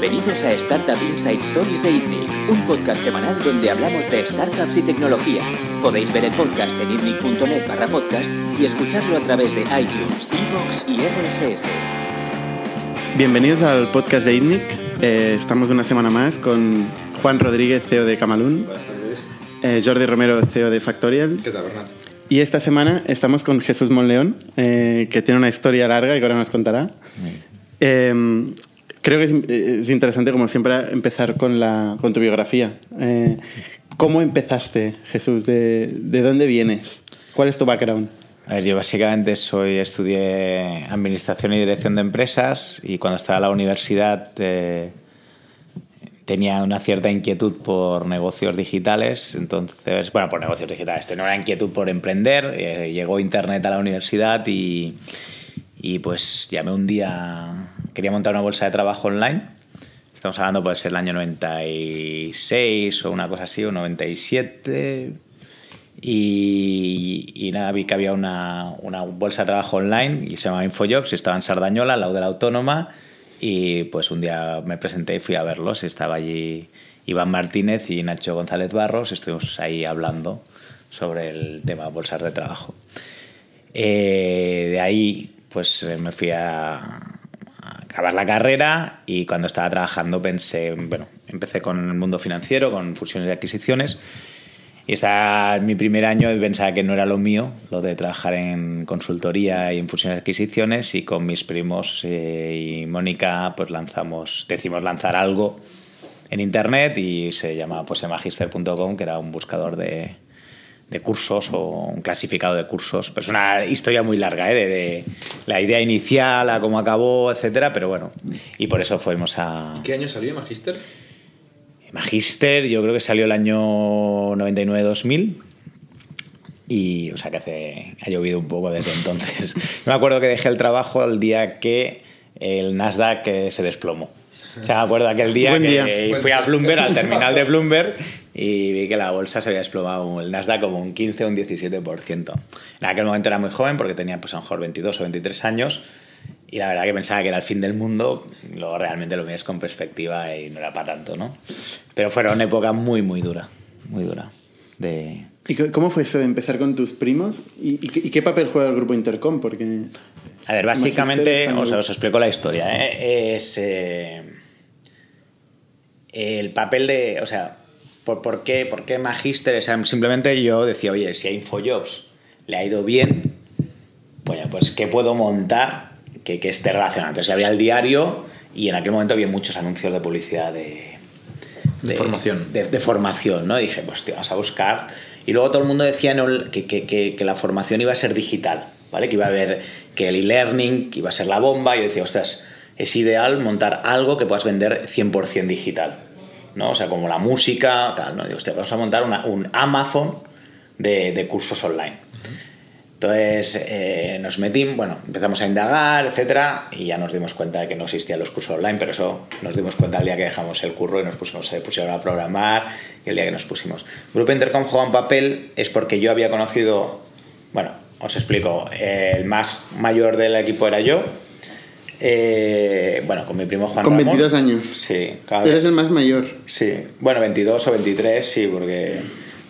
[0.00, 4.82] Bienvenidos a Startup Inside Stories de ITNIC, un podcast semanal donde hablamos de startups y
[4.82, 5.42] tecnología.
[5.82, 8.30] Podéis ver el podcast en itnic.net barra podcast
[8.60, 11.66] y escucharlo a través de iTunes, iVoox y RSS.
[13.16, 14.62] Bienvenidos al podcast de ITNIC.
[15.02, 16.86] Eh, estamos una semana más con
[17.20, 18.68] Juan Rodríguez, CEO de Camalún.
[19.64, 21.40] Eh, Jordi Romero, CEO de Factorial.
[21.42, 21.88] ¿Qué tal, Bernat?
[22.28, 26.24] Y esta semana estamos con Jesús Monleón, eh, que tiene una historia larga y que
[26.24, 26.88] ahora nos contará.
[27.80, 28.46] Eh,
[29.08, 32.78] creo que es, es interesante, como siempre, empezar con, la, con tu biografía.
[33.00, 33.38] Eh,
[33.96, 35.46] ¿Cómo empezaste, Jesús?
[35.46, 37.00] ¿De, ¿De dónde vienes?
[37.34, 38.10] ¿Cuál es tu background?
[38.62, 44.28] Yo básicamente soy, estudié Administración y Dirección de Empresas y cuando estaba en la universidad
[44.38, 44.92] eh,
[46.26, 49.34] tenía una cierta inquietud por negocios digitales.
[49.34, 52.54] Entonces, bueno, por negocios digitales, tenía una inquietud por emprender.
[52.58, 54.96] eh, llegó Internet a la universidad y,
[55.80, 59.42] y pues llamé un día, quería montar una bolsa de trabajo online.
[60.14, 65.12] Estamos hablando, puede ser el año 96 o una cosa así, o 97.
[66.00, 71.12] Y, nada, vi que había una, una bolsa de trabajo online y se llamaba Infojobs
[71.12, 72.88] y estaba en Sardañola, al lado de la Autónoma.
[73.40, 75.84] Y pues un día me presenté y fui a verlos.
[75.84, 76.68] Estaba allí
[77.06, 79.12] Iván Martínez y Nacho González Barros.
[79.12, 80.42] Estuvimos ahí hablando
[80.90, 82.74] sobre el tema bolsas de trabajo.
[83.74, 87.00] Eh, de ahí pues eh, me fui a,
[87.98, 92.94] acabar la carrera y cuando estaba trabajando pensé, bueno, empecé con el mundo financiero, con
[92.94, 93.98] fusiones y adquisiciones.
[94.86, 98.34] Y estaba mi primer año y pensaba que no era lo mío, lo de trabajar
[98.34, 100.94] en consultoría y en fusiones y adquisiciones.
[100.94, 105.60] Y con mis primos eh, y Mónica, pues lanzamos, decimos lanzar algo
[106.30, 110.16] en internet y se llama pues, emagister.com, que era un buscador de,
[110.90, 113.10] de cursos o un clasificado de cursos.
[113.10, 114.54] Pero es una historia muy larga, ¿eh?
[114.54, 115.04] de, de
[115.46, 117.72] la idea inicial a cómo acabó, etcétera.
[117.72, 118.12] Pero bueno,
[118.58, 119.74] y por eso fuimos a.
[119.84, 120.76] ¿Qué año salió Magister?
[121.92, 125.34] Magister, yo creo que salió el año 99-2000.
[126.70, 129.54] Y, o sea, que hace, ha llovido un poco desde entonces.
[129.86, 132.02] me acuerdo que dejé el trabajo el día que
[132.40, 134.10] el Nasdaq eh, se desplomó.
[134.60, 136.20] O sea, me acuerdo aquel día Buen que día.
[136.20, 137.94] fui a Bloomberg, al terminal de Bloomberg,
[138.40, 141.36] y vi que la bolsa se había desplomado, el Nasdaq como un 15 o un
[141.36, 142.40] 17%.
[142.80, 145.44] En aquel momento era muy joven porque tenía pues a lo mejor 22 o 23
[145.44, 145.82] años
[146.46, 149.42] y la verdad que pensaba que era el fin del mundo, luego realmente lo miras
[149.42, 151.36] con perspectiva y no era para tanto, ¿no?
[151.94, 153.48] Pero fueron una época muy, muy dura,
[153.88, 154.30] muy dura.
[154.78, 155.26] De...
[155.48, 157.40] ¿Y cómo fue eso de empezar con tus primos?
[157.60, 159.40] ¿Y, y qué, y qué papel juega el grupo Intercom?
[159.40, 159.86] Porque...
[160.46, 162.86] A ver, básicamente, o sea, os explico la historia.
[162.86, 163.34] ¿eh?
[163.34, 164.22] Es eh,
[166.12, 167.58] el papel de, o sea,
[168.08, 169.54] ¿por, por qué, ¿por qué Magister?
[169.58, 172.04] O sea, simplemente yo decía, oye, si a Infojobs
[172.46, 173.34] le ha ido bien,
[174.24, 175.92] pues, pues ¿qué puedo montar
[176.24, 177.10] que, que esté relacionado?
[177.10, 178.24] Entonces abría el diario
[178.54, 180.96] y en aquel momento había muchos anuncios de publicidad de...
[181.82, 182.50] De formación.
[182.52, 183.58] De, de formación, ¿no?
[183.60, 184.88] Y dije, pues te vas a buscar.
[185.26, 186.16] Y luego todo el mundo decía
[186.50, 189.08] que, que- que- que la formación iba a ser digital, ¿vale?
[189.10, 189.60] Que iba a haber
[189.94, 191.76] que el e-learning, que iba a ser la bomba.
[191.76, 192.42] Y yo decía, ostras,
[192.78, 195.98] es ideal montar algo que puedas vender 100% digital,
[196.54, 196.70] ¿no?
[196.70, 198.24] O sea, como la música, tal, ¿no?
[198.24, 200.18] Digo, hostia, vamos a montar un Amazon
[200.78, 202.08] de, de cursos online.
[202.98, 207.68] Entonces eh, nos metimos, bueno, empezamos a indagar, etcétera, y ya nos dimos cuenta de
[207.68, 210.64] que no existían los cursos online, pero eso nos dimos cuenta el día que dejamos
[210.64, 212.66] el curro y nos pusimos, pusieron a programar,
[213.06, 213.86] el día que nos pusimos.
[214.12, 217.00] Grupo Intercom juega un papel es porque yo había conocido,
[217.52, 217.70] bueno,
[218.00, 221.04] os explico, el más mayor del equipo era yo,
[222.00, 224.16] eh, bueno, con mi primo Juan Con Ramón.
[224.16, 224.66] 22 años.
[224.66, 226.26] Sí, cada Eres el más mayor.
[226.46, 229.00] Sí, bueno, 22 o 23, sí, porque.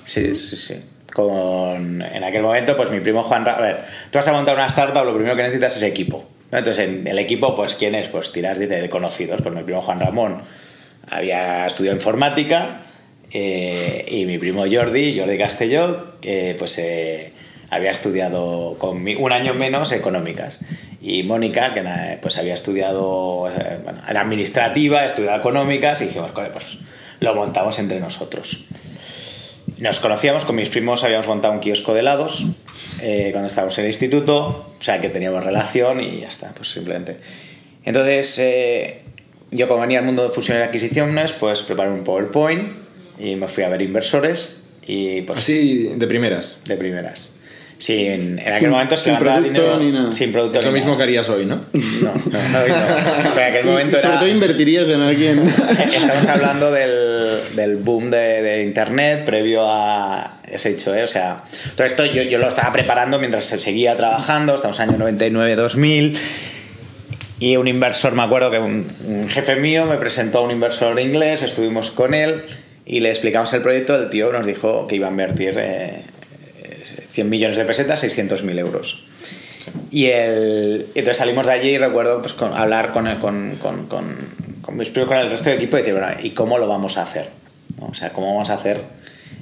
[0.04, 0.74] Sí, sí, sí.
[1.12, 3.44] Con, en aquel momento, pues mi primo Juan.
[3.44, 3.76] Ra- A ver,
[4.10, 6.26] tú vas a montar una startup, lo primero que necesitas es equipo.
[6.50, 6.58] ¿no?
[6.58, 8.08] Entonces, en el equipo, pues, ¿quién es?
[8.08, 9.42] Pues tiras de, conocidos.
[9.42, 10.42] Pues mi primo Juan Ramón
[11.10, 12.82] había estudiado informática
[13.32, 16.14] eh, y mi primo Jordi, Jordi Castelló,
[16.58, 17.32] pues eh,
[17.70, 20.58] había estudiado con mi- un año menos económicas.
[21.00, 21.82] Y Mónica, que
[22.20, 26.78] pues había estudiado, eh, bueno, era administrativa, estudiaba económicas, y dijimos, "Joder, pues
[27.20, 28.64] lo montamos entre nosotros.
[29.78, 32.46] Nos conocíamos, con mis primos habíamos montado un kiosco de helados
[33.00, 36.70] eh, cuando estábamos en el instituto, o sea que teníamos relación y ya está, pues
[36.70, 37.18] simplemente.
[37.84, 39.02] Entonces, eh,
[39.52, 42.72] yo como venía al mundo de fusiones y adquisiciones, pues preparé un PowerPoint
[43.20, 46.56] y me fui a ver inversores y pues Así de primeras.
[46.64, 47.36] de primeras.
[47.78, 50.12] Sí, en, aquel Sin- momento sin producto dinero ni nada.
[50.12, 50.96] sin producto Es lo mismo nada.
[50.98, 51.60] que harías hoy, ¿no?
[51.72, 52.24] No, no, no, no.
[53.34, 54.18] Pero en aquel momento y sobre era...
[54.20, 55.48] todo invertirías en alguien.
[55.48, 61.04] Estamos hablando del, del boom de, de Internet previo a ese hecho, ¿eh?
[61.04, 61.44] O sea,
[61.76, 65.16] todo esto yo, yo lo estaba preparando mientras se seguía trabajando, estamos en el año
[65.16, 66.16] 99-2000.
[67.40, 70.98] Y un inversor, me acuerdo que un, un jefe mío me presentó a un inversor
[70.98, 72.42] inglés, estuvimos con él
[72.84, 73.94] y le explicamos el proyecto.
[73.94, 76.02] El tío nos dijo que iba a invertir eh,
[77.18, 79.02] 100 millones de pesetas, 600 mil euros.
[79.90, 83.86] Y el, entonces salimos de allí y recuerdo pues, con, hablar con, el, con, con,
[83.88, 84.28] con,
[84.62, 86.96] con, mis primos, con el resto del equipo y decir, bueno, ¿y cómo lo vamos
[86.96, 87.28] a hacer?
[87.76, 87.86] ¿No?
[87.86, 88.82] O sea, ¿cómo vamos a hacer?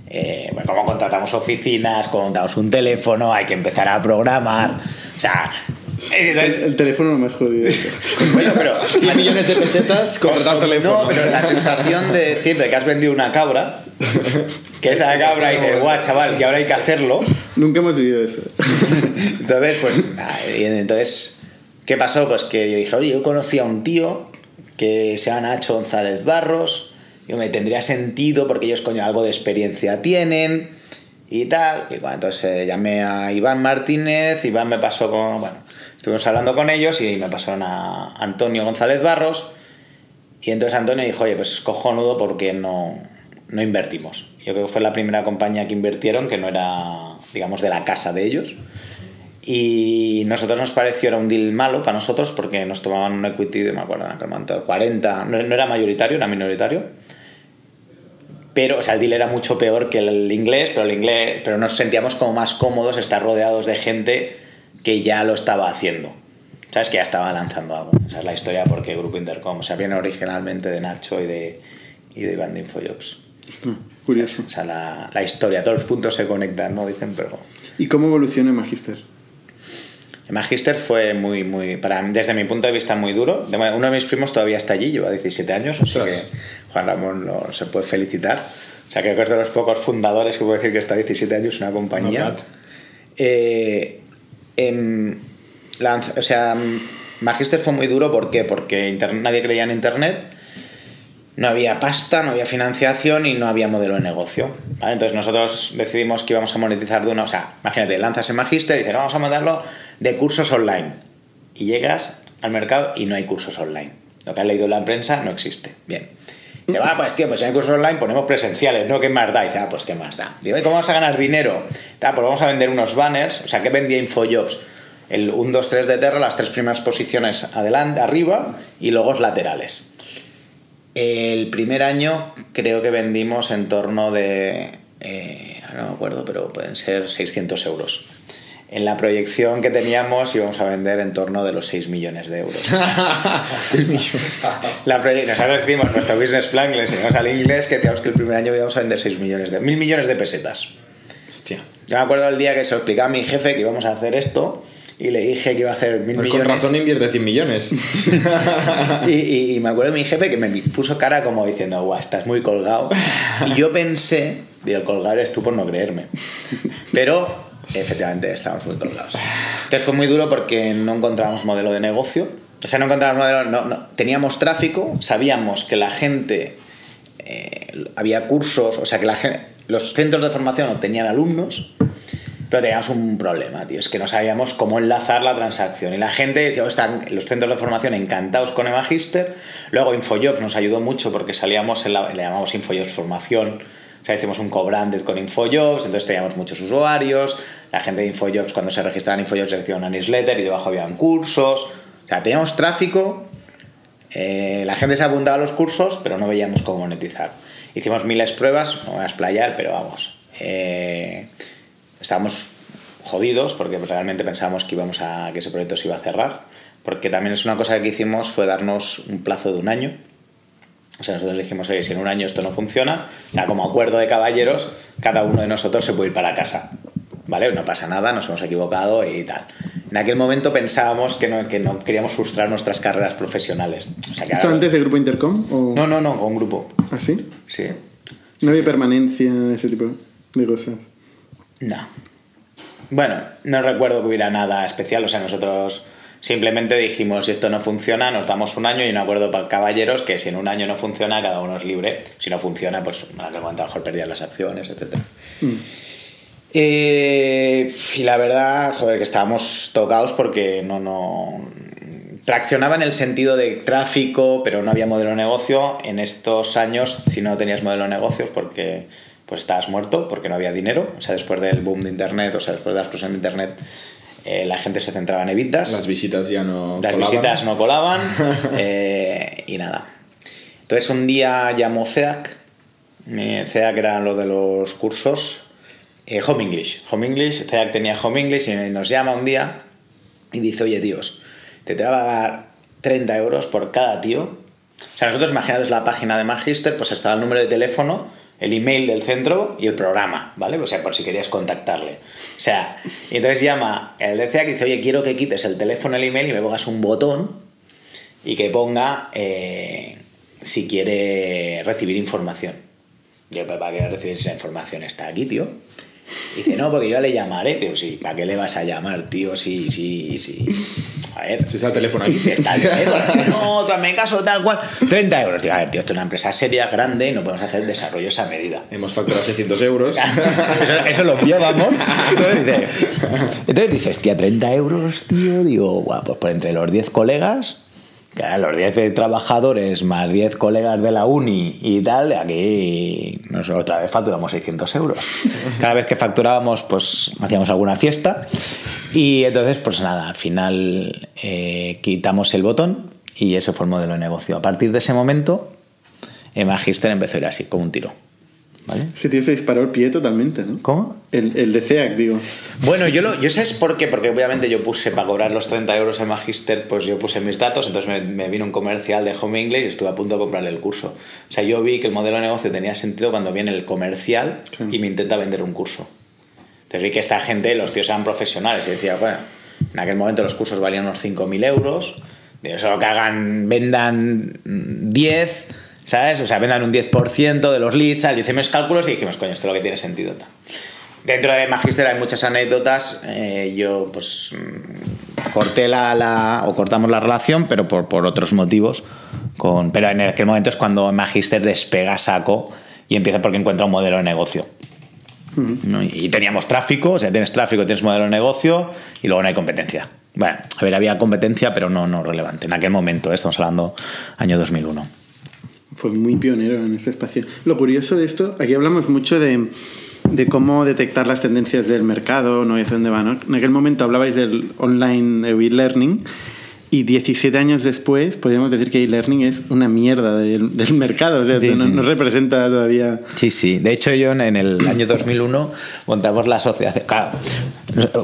[0.08, 2.08] Eh, bueno, ¿Cómo contratamos oficinas?
[2.08, 3.30] ¿Cómo montamos un teléfono?
[3.30, 4.70] Hay que empezar a programar.
[5.14, 5.50] O sea,
[6.16, 7.70] el, el, teléfono no me has jodido.
[8.32, 11.02] bueno, pero 100 millones de pesetas contratar teléfono.
[11.02, 13.82] No, pero la sensación de decir de que has vendido una cabra,
[14.80, 17.20] que esa cabra y de guau, chaval, que ahora hay que hacerlo.
[17.56, 18.42] Nunca hemos vivido eso.
[19.40, 20.04] entonces, pues,
[20.54, 21.38] entonces,
[21.86, 22.28] ¿qué pasó?
[22.28, 24.30] Pues que yo dije, oye, yo conocí a un tío
[24.76, 26.92] que se llama Nacho González Barros,
[27.26, 30.70] yo me tendría sentido porque ellos, coño, algo de experiencia tienen
[31.28, 31.86] y tal.
[31.90, 35.56] Y bueno, entonces eh, llamé a Iván Martínez, Iván me pasó con, bueno,
[35.96, 39.46] estuvimos hablando con ellos y me pasaron a Antonio González Barros.
[40.42, 42.96] Y entonces Antonio dijo, oye, pues es cojonudo porque no,
[43.48, 44.26] no invertimos.
[44.44, 47.84] Yo creo que fue la primera compañía que invirtieron que no era, digamos, de la
[47.84, 48.54] casa de ellos.
[49.42, 53.60] Y nosotros nos pareció era un deal malo para nosotros porque nos tomaban un equity
[53.60, 56.82] de, me acuerdo, no 40, no, era mayoritario, era minoritario.
[58.54, 61.58] Pero, o sea, el deal era mucho peor que el inglés, pero el inglés, pero
[61.58, 64.36] nos sentíamos como más cómodos estar rodeados de gente
[64.82, 66.12] que ya lo estaba haciendo.
[66.70, 66.88] ¿Sabes?
[66.88, 67.92] Que ya estaba lanzando algo.
[68.06, 71.60] Esa es la historia porque Grupo Intercom, o viene originalmente de Nacho y de,
[72.14, 72.54] y de Iván.
[74.04, 74.44] Curioso.
[74.46, 76.86] O sea, la, la, historia, todos los puntos se conectan, ¿no?
[76.86, 77.38] Dicen, pero...
[77.78, 78.98] ¿Y cómo evoluciona Magister?
[80.28, 83.46] El Magister fue muy, muy, para, desde mi punto de vista, muy duro.
[83.48, 86.12] Uno de mis primos todavía está allí, lleva 17 años, así que
[86.72, 88.44] Juan Ramón lo, se puede felicitar.
[88.88, 91.34] O sea, creo que es de los pocos fundadores que puedo decir que está 17
[91.34, 92.30] años en una compañía.
[92.30, 92.36] No
[93.18, 94.00] eh,
[94.56, 95.20] en,
[95.78, 96.56] la, o sea,
[97.20, 98.44] Magister fue muy duro, ¿por qué?
[98.44, 100.16] Porque nadie creía en Internet,
[101.36, 104.50] no había pasta, no había financiación y no había modelo de negocio.
[104.82, 107.24] Entonces nosotros decidimos que íbamos a monetizar de una...
[107.24, 109.62] O sea, imagínate, lanzas en Magister y dices, vamos a mandarlo
[110.00, 110.94] de cursos online.
[111.54, 113.92] Y llegas al mercado y no hay cursos online.
[114.24, 115.74] Lo que has leído en la prensa no existe.
[115.86, 116.08] Bien.
[116.66, 118.98] Dice, va, pues tío, pues si hay cursos online ponemos presenciales, ¿no?
[118.98, 119.44] ¿Qué más da?
[119.44, 120.36] Y dice, ah, pues qué más da.
[120.40, 121.62] Digo, ¿y cómo vamos a ganar dinero?
[122.02, 123.42] Ah, pues vamos a vender unos banners.
[123.42, 124.58] O sea, ¿qué vendía Infojobs?
[125.10, 129.84] El 1, 2, 3 de Terra, las tres primeras posiciones adelante, arriba y logos laterales.
[130.96, 134.70] El primer año creo que vendimos en torno de,
[135.00, 138.06] eh, no me acuerdo, pero pueden ser 600 euros.
[138.70, 142.38] En la proyección que teníamos íbamos a vender en torno de los 6 millones de
[142.38, 142.70] euros.
[144.86, 148.36] la nosotros decimos nuestro business plan, le enseñamos al inglés que teníamos que el primer
[148.36, 149.60] año íbamos a vender 6 millones de...
[149.60, 150.70] mil millones de pesetas.
[151.28, 151.58] Hostia.
[151.88, 153.92] Yo me acuerdo el día que se lo explicaba a mi jefe que íbamos a
[153.92, 154.64] hacer esto
[154.98, 156.46] y le dije que iba a hacer mil Pues millones.
[156.46, 157.72] con razón invierte 100 millones.
[159.06, 161.98] y, y, y me acuerdo de mi jefe que me puso cara como diciendo, guau,
[162.00, 162.88] estás muy colgado.
[163.46, 166.06] Y yo pensé, digo, colgar eres tú por no creerme.
[166.92, 167.28] Pero
[167.74, 169.14] efectivamente estábamos muy colgados.
[169.64, 172.28] Entonces fue muy duro porque no encontrábamos modelo de negocio.
[172.64, 173.86] O sea, no encontrábamos modelo, no, no.
[173.96, 176.56] teníamos tráfico, sabíamos que la gente,
[177.18, 181.74] eh, había cursos, o sea, que la gente, los centros de formación obtenían alumnos,
[182.48, 185.94] pero teníamos un problema, tío, es que no sabíamos cómo enlazar la transacción.
[185.94, 189.34] Y la gente decía, oh, están los centros de formación encantados con el Magister.
[189.72, 193.60] Luego Infojobs nos ayudó mucho porque salíamos, en la, le llamamos Infojobs Formación,
[194.02, 197.36] o sea, hicimos un co-branded con Infojobs, entonces teníamos muchos usuarios.
[197.72, 201.64] La gente de Infojobs, cuando se registraban Infojobs, recibía una newsletter y debajo habían cursos.
[202.04, 203.24] O sea, teníamos tráfico,
[204.14, 207.32] eh, la gente se apuntaba a los cursos, pero no veíamos cómo monetizar.
[207.74, 210.16] Hicimos miles de pruebas, no voy a explayar, pero vamos.
[210.38, 211.28] Eh,
[212.06, 212.46] estábamos
[213.02, 216.42] jodidos porque realmente pensábamos que íbamos a que ese proyecto se iba a cerrar
[216.84, 219.96] porque también es una cosa que hicimos fue darnos un plazo de un año.
[221.00, 223.68] O sea nosotros dijimos oye si en un año esto no funciona o sea como
[223.68, 224.68] acuerdo de caballeros
[225.00, 226.70] cada uno de nosotros se puede ir para casa
[227.26, 229.44] vale no pasa nada nos hemos equivocado y tal
[229.90, 233.86] en aquel momento pensábamos que no, que no queríamos frustrar nuestras carreras profesionales.
[234.10, 235.44] O sea, que ¿Esto ahora- antes de Grupo Intercom?
[235.50, 235.74] O...
[235.74, 236.68] no no no con grupo.
[236.90, 237.28] ¿Ah, sí?
[237.46, 237.64] sí.
[238.42, 239.92] No había permanencia, ese tipo
[240.34, 240.74] de cosas.
[241.60, 241.88] No.
[242.90, 245.84] Bueno, no recuerdo que hubiera nada especial, o sea, nosotros
[246.20, 250.02] simplemente dijimos, si esto no funciona, nos damos un año y un acuerdo para caballeros
[250.02, 252.02] que si en un año no funciona, cada uno es libre.
[252.18, 254.94] Si no funciona, pues en aquel momento a lo mejor perdían las acciones, etc.
[256.52, 261.48] Eh, y la verdad, joder, que estábamos tocados porque no, no...
[262.24, 265.78] Traccionaba en el sentido de tráfico, pero no había modelo de negocio.
[265.84, 268.88] En estos años, si no tenías modelo de negocios, porque
[269.26, 270.94] pues estabas muerto, porque no había dinero.
[270.96, 273.58] O sea, después del boom de Internet, o sea, después de la explosión de Internet,
[274.24, 275.72] eh, la gente se centraba en evitas.
[275.72, 277.10] Las visitas ya no Las colaban.
[277.12, 278.00] visitas no colaban
[278.56, 279.86] eh, y nada.
[280.62, 282.36] Entonces un día llamó CEAC,
[283.12, 285.40] eh, CEAC era lo de los cursos,
[286.06, 286.82] eh, Home English.
[286.90, 289.58] Home English, CEAC tenía Home English y nos llama un día
[290.32, 291.20] y dice, oye tíos,
[291.64, 292.46] te te va a pagar
[292.80, 294.22] 30 euros por cada tío.
[294.22, 298.08] O sea, nosotros imaginados la página de Magister, pues estaba el número de teléfono,
[298.40, 300.58] el email del centro y el programa, ¿vale?
[300.58, 301.92] O sea, por si querías contactarle.
[301.92, 305.96] O sea, y entonces llama el CEAC y dice, oye, quiero que quites el teléfono,
[305.96, 307.30] el email y me pongas un botón
[308.24, 309.96] y que ponga eh,
[310.42, 312.54] si quiere recibir información.
[313.30, 314.82] Yo, "¿Pero ¿para qué recibir esa información?
[314.82, 315.48] Está aquí, tío.
[316.34, 317.56] Y dice, no, porque yo le llamaré.
[317.56, 319.34] Digo, sí, ¿para qué le vas a llamar, tío?
[319.36, 320.44] Sí, sí, sí.
[321.16, 321.48] A ver.
[321.48, 322.20] Si está el teléfono aquí.
[322.30, 323.24] Está el teléfono.
[323.28, 324.60] No, hazme caso, tal cual.
[324.88, 325.42] 30 euros.
[325.42, 328.18] Digo, a ver, tío, esto es una empresa seria, grande, y no podemos hacer desarrollos
[328.18, 328.62] a medida.
[328.70, 329.96] Hemos facturado 600 euros.
[330.62, 331.68] eso, eso lo llevamos.
[332.10, 332.68] Entonces, dice-
[333.46, 335.42] entonces dices, tía, 30 euros, tío.
[335.44, 337.58] Digo, guau, pues por entre los 10 colegas,
[338.38, 343.80] los 10 de trabajadores más 10 colegas de la uni y tal, aquí nos- otra
[343.80, 344.98] vez facturamos 600 euros.
[345.60, 348.26] Cada vez que facturábamos, pues hacíamos alguna fiesta.
[348.94, 353.92] Y entonces, pues nada, al final eh, quitamos el botón y ese fue el modelo
[353.94, 354.36] de negocio.
[354.36, 355.52] A partir de ese momento,
[356.34, 357.92] Magister empezó a ir así, como un tiro.
[358.66, 358.86] ¿Vale?
[358.96, 360.58] Ese tío se disparó el pie totalmente, ¿no?
[360.60, 360.96] ¿Cómo?
[361.12, 362.18] El, el de CEAC, digo.
[362.62, 365.46] Bueno, yo, lo, yo sé es por qué, porque obviamente yo puse para cobrar los
[365.46, 369.04] 30 euros en Magister, pues yo puse mis datos, entonces me, me vino un comercial
[369.04, 370.88] de Home English y estuve a punto de comprarle el curso.
[371.30, 374.40] O sea, yo vi que el modelo de negocio tenía sentido cuando viene el comercial
[374.56, 374.74] Claro.
[374.74, 375.88] y me intenta vender un curso.
[376.64, 379.18] Entonces vi que esta gente, los tíos eran profesionales y decía, bueno,
[379.72, 381.94] en aquel momento los cursos valían unos 5.000 euros,
[382.42, 385.44] digo, solo que hagan, vendan mm, 10,
[385.86, 386.20] ¿sabes?
[386.20, 388.18] O sea, vendan un 10% de los leads, tal.
[388.18, 390.12] y hicimos cálculos y dijimos, coño, esto es lo que tiene sentido.
[391.04, 393.00] Dentro de Magister hay muchas anécdotas.
[393.04, 398.32] eh, yo, pues, mm, corté la, la- o cortamos la relación, pero por, por otros
[398.34, 398.82] motivos.
[399.38, 402.50] Con, pero en aquel momento es cuando Magister despega saco
[402.88, 404.46] y empieza porque encuentra un modelo de negocio.
[405.36, 405.82] ¿no?
[405.82, 408.70] Y teníamos tráfico, o sea, tienes tráfico, tienes modelo de negocio
[409.02, 409.88] y luego no hay competencia.
[410.14, 412.46] Bueno, a ver, había competencia, pero no, no relevante.
[412.46, 413.14] En aquel momento, ¿eh?
[413.16, 413.74] estamos hablando
[414.16, 414.86] año 2001.
[415.76, 417.24] Fue muy pionero en este espacio.
[417.44, 419.46] Lo curioso de esto, aquí hablamos mucho de,
[420.10, 422.58] de cómo detectar las tendencias del mercado, ¿no?
[422.58, 423.18] Y hacia dónde va, ¿no?
[423.28, 426.02] En aquel momento hablabais del online e-learning
[426.70, 431.24] y 17 años después podríamos decir que e-learning es una mierda del, del mercado, o
[431.26, 431.70] sea, Sí, no, sí.
[431.72, 433.02] no representa todavía...
[433.14, 433.58] Sí, sí.
[433.58, 435.52] De hecho, yo en- en el año 2001
[435.86, 437.10] montamos la asociación, claro,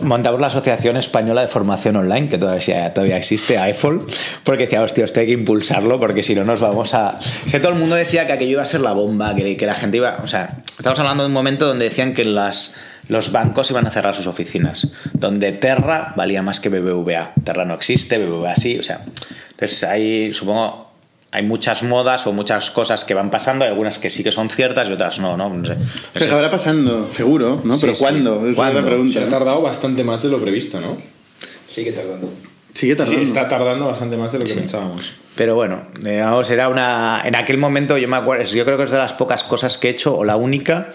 [0.02, 4.07] montamos la Asociación Española de Formación Online, que todavía, todavía existe, AEFOL,
[4.45, 7.19] porque decía, hostia, esto hay que impulsarlo, porque si no nos vamos a...
[7.50, 9.75] Que todo el mundo decía que aquello iba a ser la bomba, que, que la
[9.75, 10.19] gente iba...
[10.23, 12.75] O sea, estamos hablando de un momento donde decían que las...
[13.09, 17.33] Los bancos iban a cerrar sus oficinas, donde Terra valía más que BBVA.
[17.43, 19.00] Terra no existe, BBVA sí, o sea.
[19.50, 20.91] Entonces ahí supongo
[21.33, 24.51] hay muchas modas o muchas cosas que van pasando, hay algunas que sí que son
[24.51, 25.49] ciertas y otras no, ¿no?
[25.49, 25.73] No sé.
[26.15, 27.75] O sea, acabará pasando, seguro, ¿no?
[27.75, 28.03] Sí, Pero sí.
[28.03, 28.47] ¿cuándo?
[28.47, 28.81] Es ¿Cuándo?
[28.81, 29.12] la pregunta.
[29.21, 30.99] Se ha tardado bastante más de lo previsto, ¿no?
[31.67, 32.31] Sigue tardando.
[32.75, 33.23] Sigue Sí, tardando.
[33.23, 35.12] está tardando bastante más de lo que pensábamos.
[35.35, 37.23] Pero bueno, digamos, era una.
[37.25, 39.89] En aquel momento yo me acuerdo, yo creo que es de las pocas cosas que
[39.89, 40.91] he hecho, o la única,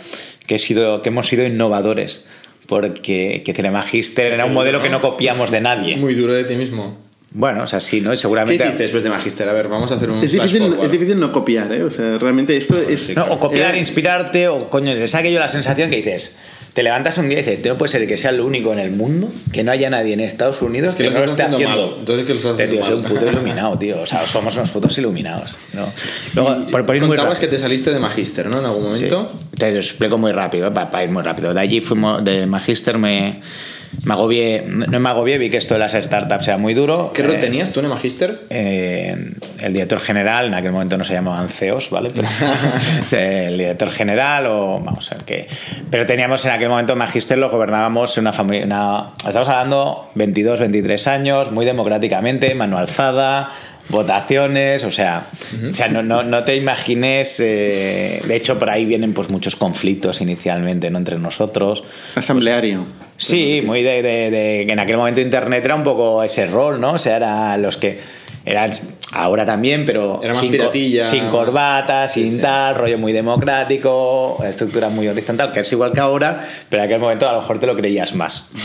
[0.46, 2.26] que, he sido, que hemos sido innovadores.
[2.68, 5.98] Porque que Cinemagister era un modelo que no copiamos de nadie.
[5.98, 6.98] Muy duro de ti mismo.
[7.40, 8.10] Bueno, o sea, sí, ¿no?
[8.12, 8.64] Y ¿Qué seguramente.
[8.64, 9.48] hiciste después de Magister?
[9.48, 10.86] A ver, vamos a hacer un Es difícil, forward.
[10.86, 11.84] es difícil no copiar, ¿eh?
[11.84, 13.00] O sea, realmente esto es...
[13.04, 16.36] sí, No, o copiar, Era- inspirarte, o coño, es aquello la sensación que dices.
[16.74, 18.80] Te levantas un día y dices, "Tío, no puede ser que sea el único en
[18.80, 21.32] el mundo, que no haya nadie en Estados Unidos Es que que, lo no lo
[21.32, 21.88] esté haciendo haciendo.
[21.92, 22.00] mal.
[22.00, 24.02] Entonces, ¿qué lo estás Tío, haciendo soy un puto iluminado, tío.
[24.02, 25.56] O sea, somos unos putos iluminados.
[25.74, 25.92] ¿no?
[26.36, 27.58] Luego, por, por ir muy Contabas que rápido.
[27.58, 28.60] te saliste de Magister, ¿no?
[28.60, 29.06] En algún Sí.
[29.06, 29.34] momento.
[29.58, 31.54] Te lo explico muy rápido, para, ir muy rápido.
[31.54, 33.42] De allí fuimos, de Magister me,
[34.04, 37.12] me agobié, no me agobié, vi que esto de las startups era muy duro.
[37.14, 38.42] ¿Qué rol Eh, tenías tú en Magister?
[38.50, 39.16] eh,
[39.62, 42.12] el director general, en aquel momento no se llamaban CEOs, ¿vale?
[42.14, 42.28] Pero,
[43.08, 45.48] sea, el director general o vamos a ver qué.
[45.90, 50.60] Pero teníamos en aquel momento Magister, lo gobernábamos en una familia, una- estamos hablando 22,
[50.60, 53.52] 23 años, muy democráticamente, mano alzada,
[53.90, 55.28] votaciones, o sea,
[55.72, 59.56] o sea no, no, no te imagines, eh, de hecho por ahí vienen pues muchos
[59.56, 60.98] conflictos inicialmente, ¿no?
[60.98, 61.84] Entre nosotros.
[62.16, 62.86] Asambleario.
[63.18, 66.80] Sí, muy de, de- de- que en aquel momento Internet era un poco ese rol,
[66.80, 66.94] ¿no?
[66.94, 68.00] O sea, era los que
[68.46, 68.72] eran
[69.12, 72.38] ahora también, pero Era más sin, piratilla, sin corbata, sin sí.
[72.40, 77.00] tal, rollo muy democrático, estructura muy horizontal, que es igual que ahora, pero en aquel
[77.00, 78.50] momento a lo mejor te lo creías más.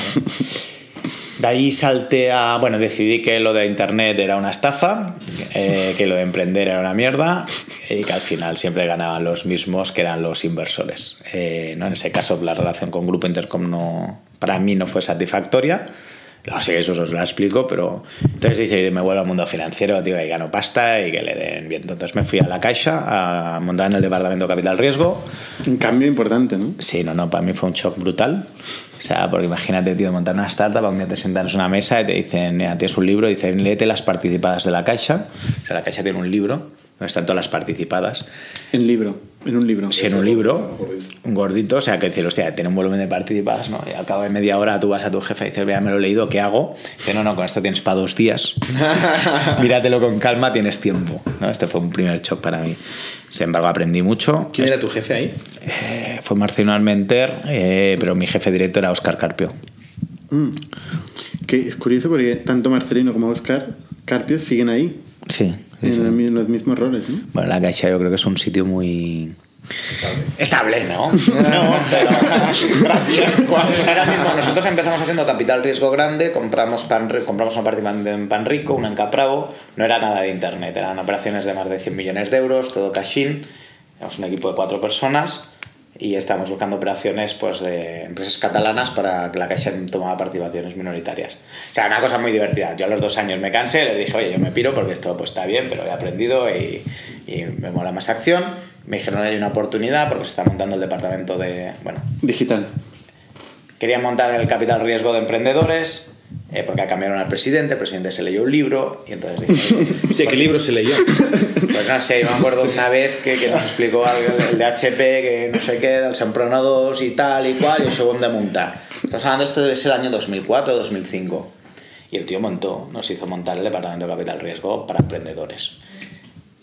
[1.43, 2.57] De ahí salté a.
[2.59, 5.17] Bueno, decidí que lo de internet era una estafa,
[5.55, 7.47] eh, que lo de emprender era una mierda
[7.91, 11.19] y que al final siempre ganaban los mismos que eran los inversores.
[11.33, 11.89] Eh, ¿no?
[11.89, 15.87] En ese caso, la relación con Grupo Intercom no, para mí no fue satisfactoria.
[16.47, 20.23] No, sí, eso os lo explico, pero entonces dice, me vuelvo al mundo financiero, tío,
[20.23, 21.83] y gano pasta y que le den bien.
[21.83, 25.25] Entonces me fui a la Caixa a montar en el departamento Capital Riesgo.
[25.67, 26.75] Un cambio importante, ¿no?
[26.79, 28.47] Sí, no, no, para mí fue un shock brutal.
[29.03, 32.01] O sea, porque imagínate, tío, montar una startup, un día te sientan en una mesa
[32.01, 35.27] y te dicen, mira, tienes un libro, y dicen, léete las participadas de la Caixa.
[35.61, 38.27] O sea, la Caixa tiene un libro donde están todas las participadas.
[38.71, 39.91] En libro, en un libro.
[39.91, 40.79] Sí, en un libro,
[41.25, 43.83] un gordito, o sea, que decir, hostia, tiene un volumen de participadas, ¿no?
[43.91, 45.91] Y al cabo de media hora tú vas a tu jefe y dices, vea, me
[45.91, 46.77] lo he leído, ¿qué hago?
[46.99, 48.55] Dice, no, no, con esto tienes para dos días.
[49.61, 51.21] Míratelo con calma, tienes tiempo.
[51.41, 51.51] ¿no?
[51.51, 52.77] Este fue un primer shock para mí.
[53.33, 54.51] Sin embargo, aprendí mucho.
[54.53, 55.35] ¿Quién era tu jefe ahí?
[55.63, 59.51] Eh, fue Marcelino Almenter, eh, pero mi jefe directo era Oscar Carpio.
[60.29, 60.51] Mm.
[61.47, 63.75] Que es curioso porque tanto Marcelino como Oscar
[64.05, 65.01] Carpio siguen ahí.
[65.31, 65.55] Sí.
[65.81, 66.29] sí, en, sí.
[66.29, 67.23] los mismos roles, ¿no?
[67.33, 69.33] Bueno, la Caixa yo creo que es un sitio muy...
[70.39, 71.13] Estable, ¿no?
[71.13, 72.11] No, pero
[72.83, 73.43] gracias.
[73.87, 78.45] Ahora mismo nosotros empezamos haciendo capital riesgo grande, compramos pan, compramos una participación en Pan
[78.45, 81.97] Rico, una en Capravo, no era nada de internet, eran operaciones de más de 100
[81.97, 83.47] millones de euros, todo cash-in,
[83.99, 85.49] éramos un equipo de cuatro personas
[85.99, 91.39] y estábamos buscando operaciones pues, de empresas catalanas para que la Caixa tomara participaciones minoritarias.
[91.71, 92.75] O sea, una cosa muy divertida.
[92.77, 95.17] Yo a los dos años me cansé, les dije, oye, yo me piro porque esto
[95.17, 96.83] pues, está bien, pero he aprendido y,
[97.27, 98.72] y me mola más acción.
[98.87, 101.73] Me dijeron, hay una oportunidad porque se está montando el departamento de...
[101.85, 102.67] Bueno, Digital.
[103.79, 106.11] querían montar el capital riesgo de emprendedores
[106.53, 109.97] eh, porque cambiaron al presidente, el presidente se leyó un libro y entonces dije, "Oye,
[110.11, 110.95] Hostia, ¿qué libro se leyó?
[111.61, 114.65] pues no sé, yo me acuerdo una vez que, que nos explicó algo el de
[114.65, 118.27] HP, que no sé qué, del Semprona 2 y tal y cual, y el segundo
[118.29, 118.83] de montar.
[119.03, 121.53] Estamos hablando de esto debe ser el año 2004 o 2005.
[122.11, 125.79] Y el tío montó, nos hizo montar el departamento de capital riesgo para emprendedores.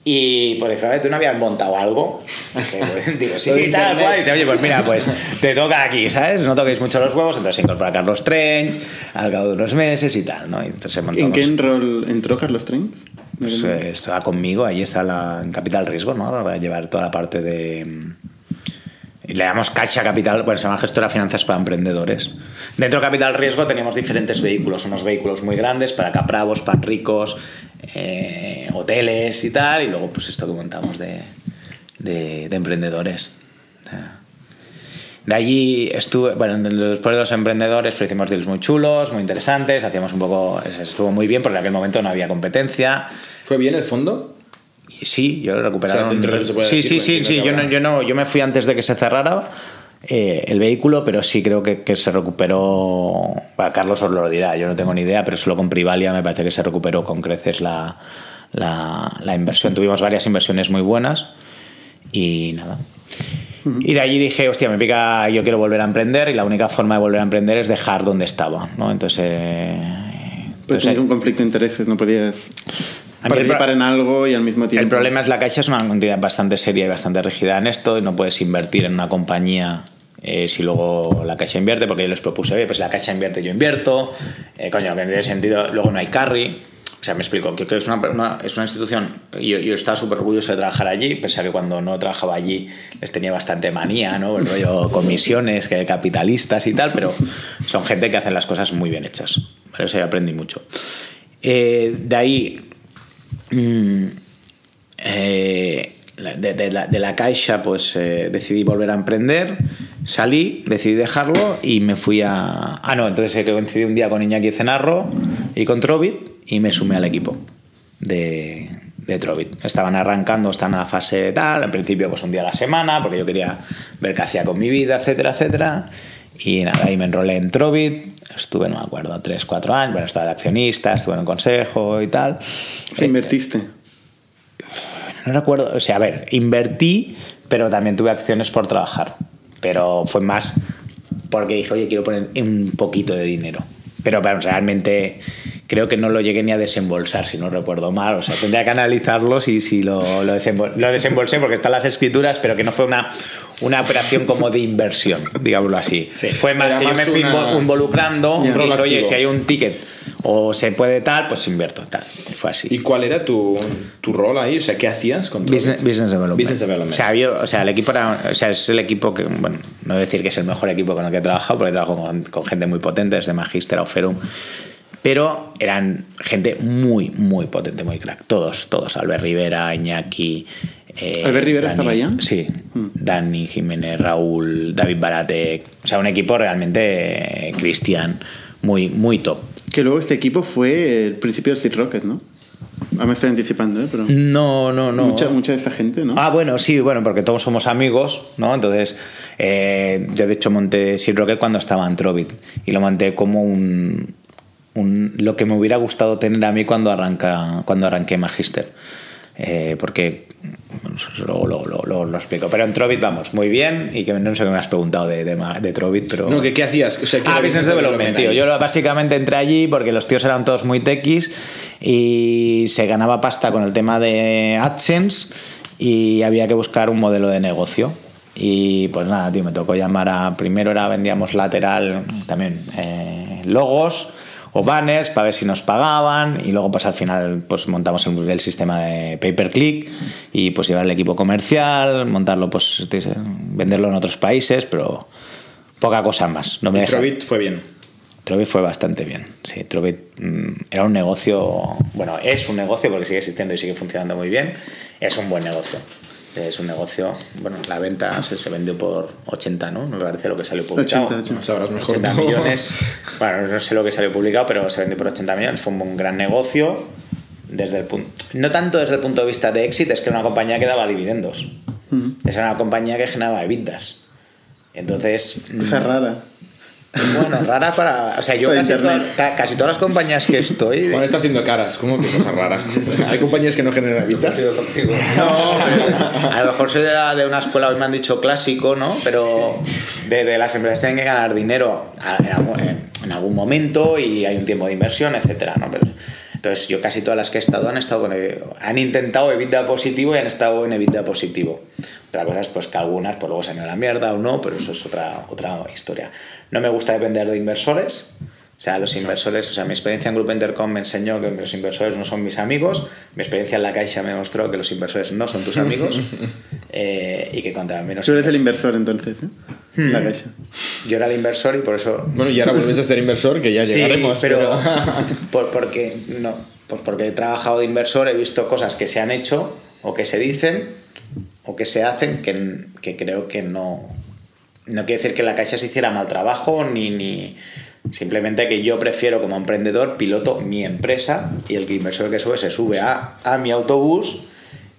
[0.06, 2.24] Y por ejemplo, ¿tú no habías montado algo?
[2.53, 3.98] Pues, digo, sí, y tal, internet.
[4.00, 4.20] guay.
[4.20, 5.06] Dice, Oye, pues mira, pues
[5.39, 6.41] te toca aquí, ¿sabes?
[6.41, 8.79] No toquéis mucho los huevos, entonces se incorpora Carlos Trench
[9.13, 10.63] al cabo de unos meses y tal, ¿no?
[10.63, 11.38] Y entonces montamos...
[11.38, 12.97] ¿En qué rol entró Carlos Trains?
[13.38, 16.30] Pues, eh, estaba conmigo, ahí está la, en Capital Riesgo, ¿no?
[16.32, 17.86] Para llevar toda la parte de...
[17.86, 18.15] mm,
[19.28, 22.32] y le damos Caixa Capital, bueno, se llama Gestora de Finanzas para Emprendedores.
[22.78, 27.38] Dentro de Capital Riesgo teníamos diferentes vehículos, unos vehículos muy grandes para capravos, pan ricos,
[27.82, 31.22] eh, hoteles y tal, y luego pues esto que montamos de,
[31.98, 33.32] de, de emprendedores.
[33.86, 34.20] O sea,
[35.26, 39.84] de allí estuve, bueno, después de los emprendedores, pues hicimos deals muy chulos, muy interesantes,
[39.84, 43.10] hacíamos un poco, estuvo muy bien porque en aquel momento no había competencia.
[43.44, 44.36] ¿Fue bien el fondo?
[44.88, 46.18] Y sí, yo lo recuperaron.
[46.18, 47.42] O sea, sí, decir, sí, pues, sí, sí.
[47.44, 49.50] Yo no, yo, no, yo me fui antes de que se cerrara
[50.07, 53.31] eh, el vehículo, pero sí creo que, que se recuperó.
[53.57, 56.23] Bueno, Carlos os lo dirá, yo no tengo ni idea, pero solo con Privalia me
[56.23, 57.97] parece que se recuperó con creces la,
[58.53, 59.73] la, la inversión.
[59.73, 61.27] Tuvimos varias inversiones muy buenas
[62.12, 62.77] y nada.
[63.81, 66.69] Y de allí dije, hostia, me pica, yo quiero volver a emprender y la única
[66.69, 68.89] forma de volver a emprender es dejar donde estaba, ¿no?
[68.89, 69.35] Entonces...
[69.35, 72.51] eh, Pero entonces, tenías un conflicto de intereses, no podías
[73.27, 74.84] participar en algo y al mismo tiempo.
[74.84, 77.97] El problema es la Caixa es una entidad bastante seria y bastante rígida en esto
[77.97, 79.84] y no puedes invertir en una compañía
[80.21, 83.12] eh, si luego la Caixa invierte, porque yo les propuse, oye, pues si la Caixa
[83.12, 84.12] invierte, yo invierto,
[84.58, 86.58] eh, coño, que no tiene sentido, luego no hay carry.
[87.01, 89.08] O sea, me explico, que, que es, una, una- es una institución,
[89.39, 92.67] yo, yo estaba súper orgulloso de trabajar allí, pese a que cuando no trabajaba allí
[92.99, 94.38] les tenía bastante manía, ¿no?
[94.38, 97.13] El rollo comisiones, que capitalistas y tal, pero
[97.67, 99.39] son gente que hacen las cosas muy bien hechas.
[99.71, 99.86] ¿vale?
[99.86, 100.62] Eso yo aprendí mucho.
[101.41, 102.68] Eh, de ahí
[103.51, 104.05] Mm,
[104.97, 109.57] eh, de, la, caixa pues eh, decidí volver a emprender
[110.09, 112.79] salí, decidí dejarlo y me fui a...
[112.81, 115.09] Ah, no, entonces coincidí un día con Iñaki Cenarro
[115.55, 116.15] y con Trovit
[116.47, 117.38] y me sumé al equipo
[117.99, 119.63] de, de Trovit.
[119.63, 123.01] Estaban arrancando, están en la fase tal, en principio pues un día a la semana,
[123.01, 123.59] porque yo quería
[123.99, 125.89] ver qué hacía con mi vida, etcétera, etcétera.
[126.39, 130.06] Y nada, ahí me enrolé en Trovit, estuve, no me acuerdo, 3, 4 años, bueno,
[130.08, 132.39] estaba de accionista, estuve en el consejo y tal.
[133.02, 133.62] Invertiste.
[135.25, 137.15] No recuerdo, o sea, a ver, invertí,
[137.49, 139.15] pero también tuve acciones por trabajar.
[139.62, 140.54] Pero fue más
[141.30, 143.63] porque dije, oye, quiero poner un poquito de dinero.
[144.04, 145.19] Pero, pero realmente
[145.67, 148.15] creo que no lo llegué ni a desembolsar, si no recuerdo mal.
[148.15, 151.84] O sea, tendría que analizarlo si, si lo, lo, desembol- lo desembolsé, porque están las
[151.86, 153.12] escrituras, pero que no fue una,
[153.62, 156.10] una operación como de inversión, digámoslo así.
[156.15, 156.30] Sí.
[156.30, 158.50] Fue más Era que yo me fui una- involucrando, Ya.
[158.50, 159.80] y dije, oye, si hay un ticket
[160.24, 161.84] o se puede tal, pues invierto.
[161.89, 162.02] Tal.
[162.04, 162.67] Fue así.
[162.72, 163.60] ¿Y cuál era tu,
[164.02, 164.58] tu rol ahí?
[164.58, 165.45] O sea, ¿qué hacías con?
[165.45, 166.39] Business, business development.
[166.39, 166.93] Business development.
[166.93, 169.58] O sea, yo- o sea, el equipo era, o sea, es el equipo que, bueno,
[169.86, 171.69] no voy a decir que es el mejor equipo con el que he trabajado, porque
[171.69, 174.15] he trabajado con, con gente muy potente, desde Magister a Oferum,
[175.02, 178.24] pero eran gente muy, muy potente, muy crack.
[178.28, 178.98] Todos, todos.
[178.98, 180.45] Albert Rivera, Iñaki.
[181.01, 182.12] Eh, ¿Albert Rivera estaba allá?
[182.19, 182.47] Sí.
[182.93, 185.63] Dani Jiménez, Raúl, David Baratek.
[185.83, 188.19] O sea, un equipo realmente eh, cristian,
[188.62, 189.39] muy, muy top.
[189.71, 192.21] Que luego este equipo fue el principio del Seed Rocket, ¿no?
[192.97, 193.88] Ah, me estoy anticipando, ¿eh?
[193.89, 195.05] Pero No, no, no.
[195.07, 196.15] mucha, mucha de esta gente, ¿no?
[196.17, 198.53] Ah, bueno, sí, bueno, porque todos somos amigos, ¿no?
[198.53, 198.97] Entonces,
[199.38, 202.31] eh, yo de hecho monté Seed Rocket cuando estaba en Trovit
[202.65, 204.13] y lo monté como un,
[204.73, 208.71] un- lo que me hubiera gustado tener a mí cuando, arranca, cuando arranqué Magister.
[209.41, 210.28] Eh, porque
[211.25, 212.49] lo, lo, lo, lo- explico.
[212.49, 215.23] Pero en Trovit vamos muy bien y que no sé qué me has preguntado de,
[215.23, 216.30] de, de Trovit, pero...
[216.30, 217.02] No, ¿qué, qué hacías?
[217.02, 218.34] O sea, ¿qué Ah, Business Development, tío.
[218.34, 221.32] Yo básicamente entré allí porque los tíos eran todos muy techis
[221.80, 225.34] y se ganaba pasta con el tema de AdSense
[225.78, 227.93] y había que buscar un modelo de negocio.
[228.36, 230.36] Y pues nada, tío, me tocó llamar a.
[230.38, 234.08] Primero era vendíamos lateral también eh, logos
[234.53, 238.29] o banners para ver si nos pagaban y luego pues al final pues montamos el,
[238.29, 239.89] el sistema de pay per click
[240.33, 245.07] y pues llevar el equipo comercial montarlo pues venderlo en otros países pero
[245.79, 247.79] poca cosa más no me Trovit fue bien.
[248.29, 249.25] Trovit fue bastante bien.
[249.41, 253.73] Sí, Trovit mm, era un negocio, bueno, es un negocio porque sigue existiendo y sigue
[253.73, 254.53] funcionando muy bien.
[254.99, 255.79] Es un buen negocio.
[256.36, 259.88] Es un negocio, bueno, la venta se, se vendió por 80, ¿no?
[259.88, 261.06] Me parece lo que salió publicado.
[261.06, 261.34] 80, 80.
[261.34, 261.98] No sabrás mejor.
[261.98, 262.72] 80 millones.
[263.18, 265.60] Bueno, no sé lo que salió publicado, pero se vendió por 80 millones.
[265.60, 266.86] Fue un gran negocio.
[267.50, 270.20] Desde el punto, no tanto desde el punto de vista de éxito, es que era
[270.20, 271.48] una compañía que daba dividendos.
[272.24, 273.96] Es una compañía que generaba evitas.
[274.76, 275.48] Entonces.
[275.60, 276.24] Cosa mm, rara.
[276.93, 278.15] Bueno, rara para.
[278.17, 280.89] O sea, yo casi, toda- ca- casi todas las compañías que estoy.
[280.91, 282.60] Juan está haciendo caras, ¿cómo que cosa rara?
[283.08, 284.36] Hay compañías que no generan evitas.
[285.15, 288.75] No, a lo mejor soy de, la- de una escuela, hoy me han dicho clásico,
[288.75, 288.97] ¿no?
[289.04, 289.62] Pero
[290.08, 293.97] de, de las empresas tienen que ganar dinero a- en algún, en- en algún momento
[293.99, 295.69] y hay un tiempo de inversión, etcétera, ¿no?
[295.71, 295.88] Pero,
[296.34, 298.13] entonces, yo casi todas las que he estado han estado con,
[298.62, 301.62] han intentado EBITDA positivo y han estado en EBITDA positivo.
[302.08, 304.17] Otra cosa es pues que algunas pues luego se han ido a la mierda o
[304.17, 306.10] no, pero eso es otra, otra historia.
[306.51, 308.12] No me gusta depender de inversores.
[308.57, 311.53] O sea, los inversores, o sea, mi experiencia en Grupo Intercom me enseñó que los
[311.53, 315.13] inversores no son mis amigos, mi experiencia en la Caixa me mostró que los inversores
[315.13, 315.97] no son tus amigos
[316.73, 318.05] eh, y que contra menos...
[318.05, 319.27] Tú eres el inversor entonces, ¿eh?
[319.77, 319.91] Hmm.
[319.93, 320.25] La caixa.
[320.89, 323.53] Yo era el inversor y por eso Bueno, y ahora volvéis a ser inversor, que
[323.53, 324.19] ya Sí, llegaremos.
[324.19, 324.59] pero
[325.31, 326.35] por- porque no,
[326.67, 330.03] pues porque he trabajado de inversor, he visto cosas que se han hecho o que
[330.03, 330.67] se dicen
[331.45, 333.88] o que se hacen que, que creo que no
[334.69, 337.36] no quiere decir que la caixa se hiciera mal trabajo ni ni
[337.91, 342.51] simplemente que yo prefiero como emprendedor piloto mi empresa y el inversor que sube se
[342.51, 344.21] sube a, a mi autobús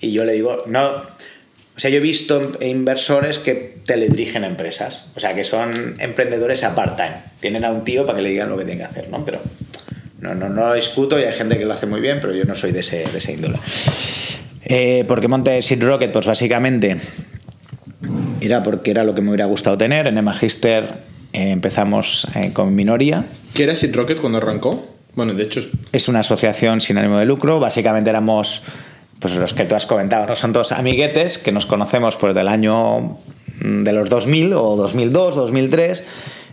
[0.01, 1.11] y yo le digo no
[1.81, 6.75] o sea, yo he visto inversores que teledirigen empresas, o sea, que son emprendedores a
[6.75, 7.23] part-time.
[7.41, 9.25] Tienen a un tío para que le digan lo que tiene que hacer, ¿no?
[9.25, 9.41] Pero
[10.21, 12.45] no, no, no lo discuto y hay gente que lo hace muy bien, pero yo
[12.45, 13.57] no soy de ese, de ese índole.
[14.63, 16.13] Eh, ¿Por qué monté Seed Rocket?
[16.13, 16.99] Pues básicamente
[18.41, 20.07] era porque era lo que me hubiera gustado tener.
[20.07, 20.85] En el Magister
[21.33, 23.27] eh, empezamos eh, con minoría.
[23.55, 24.87] ¿Qué era Seed Rocket cuando arrancó?
[25.15, 25.61] Bueno, de hecho,
[25.93, 27.61] es- una asociación sin ánimo de lucro.
[27.61, 28.63] Básicamente éramos
[29.19, 30.35] pues los que tú has comentado, ¿no?
[30.35, 33.19] Son todos amiguetes que nos conocemos pues del año
[33.63, 36.05] mm, de los 2000 o 2002, 2003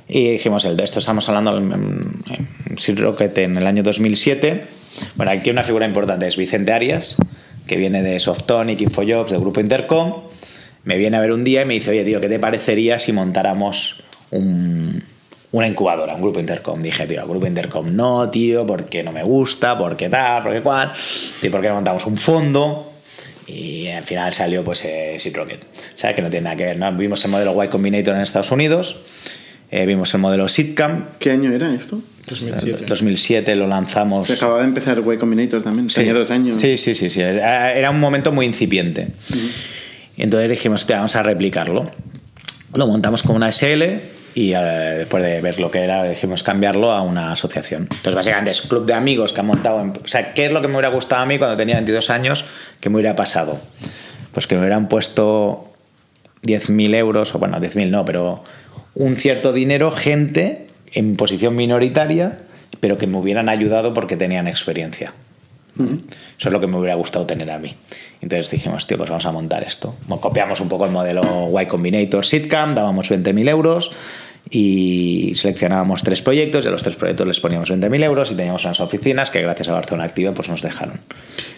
[0.10, 4.66] y dijimos, el de esto estamos hablando en, en Seed Rocket en el año 2007.
[5.16, 7.16] Bueno, aquí una figura importante es Vicente Arias,
[7.68, 10.14] que viene de Softonic, Infojobs, del grupo Intercom.
[10.88, 13.12] Me viene a ver un día y me dice, oye, tío, ¿qué te parecería si
[13.12, 13.98] montáramos
[14.32, 15.04] un,
[15.52, 16.82] una incubadora, un grupo Intercom.
[16.82, 20.94] Dije, tío, grupo Intercom no, tío, porque no me gusta, porque tal, porque cual.
[21.42, 22.94] Tío, ¿por qué no montamos un fondo?
[23.48, 25.62] Y al final salió pues eh, Seed Rocket.
[25.62, 26.90] O sea, que no tiene nada que ver, ¿no?
[26.94, 28.96] Vimos el modelo Y Combinator en Estados Unidos,
[29.72, 31.08] eh, vimos el modelo Sitcam.
[31.20, 32.02] ¿Qué año era esto?
[32.30, 32.86] 2007.
[32.86, 34.28] 2007 lo lanzamos.
[34.28, 35.90] Se acababa de empezar Y Combinator también.
[35.90, 36.62] Tenía dos años.
[36.62, 37.20] Sí, sí, sí, sí.
[37.20, 39.10] Era era un momento muy incipiente.
[40.18, 41.90] Entonces dijimos, "Hostia, vamos a replicarlo.
[42.74, 44.02] Lo montamos como una SL
[44.38, 47.88] y eh, después de ver lo que era, dijimos cambiarlo a una asociación.
[47.90, 49.78] Entonces, básicamente es club de amigos que han montado.
[49.78, 52.46] o sea, ¿qué es lo que me hubiera gustado a mí cuando tenía 22 años
[52.80, 53.60] que me hubiera pasado?
[54.34, 55.74] Pues que me hubieran puesto
[56.44, 58.44] 10.000 euros, o bueno, 10.000 no, pero
[58.94, 62.38] un cierto dinero, gente en posición minoritaria,
[62.80, 65.14] pero que me hubieran ayudado porque tenían experiencia.
[65.80, 67.76] Eso es lo que me hubiera gustado tener a mí.
[68.22, 69.96] Entonces dijimos, tío, pues vamos a montar esto.
[70.08, 71.22] Mo- Copiamos un poco el modelo
[71.62, 73.92] Y Combinator Sitcam, dábamos 20.000 euros
[74.50, 78.64] y seleccionábamos tres proyectos y a los tres proyectos les poníamos 20.000 euros y teníamos
[78.64, 81.02] unas oficinas que gracias a Barcelona Activa pues nos dejaron.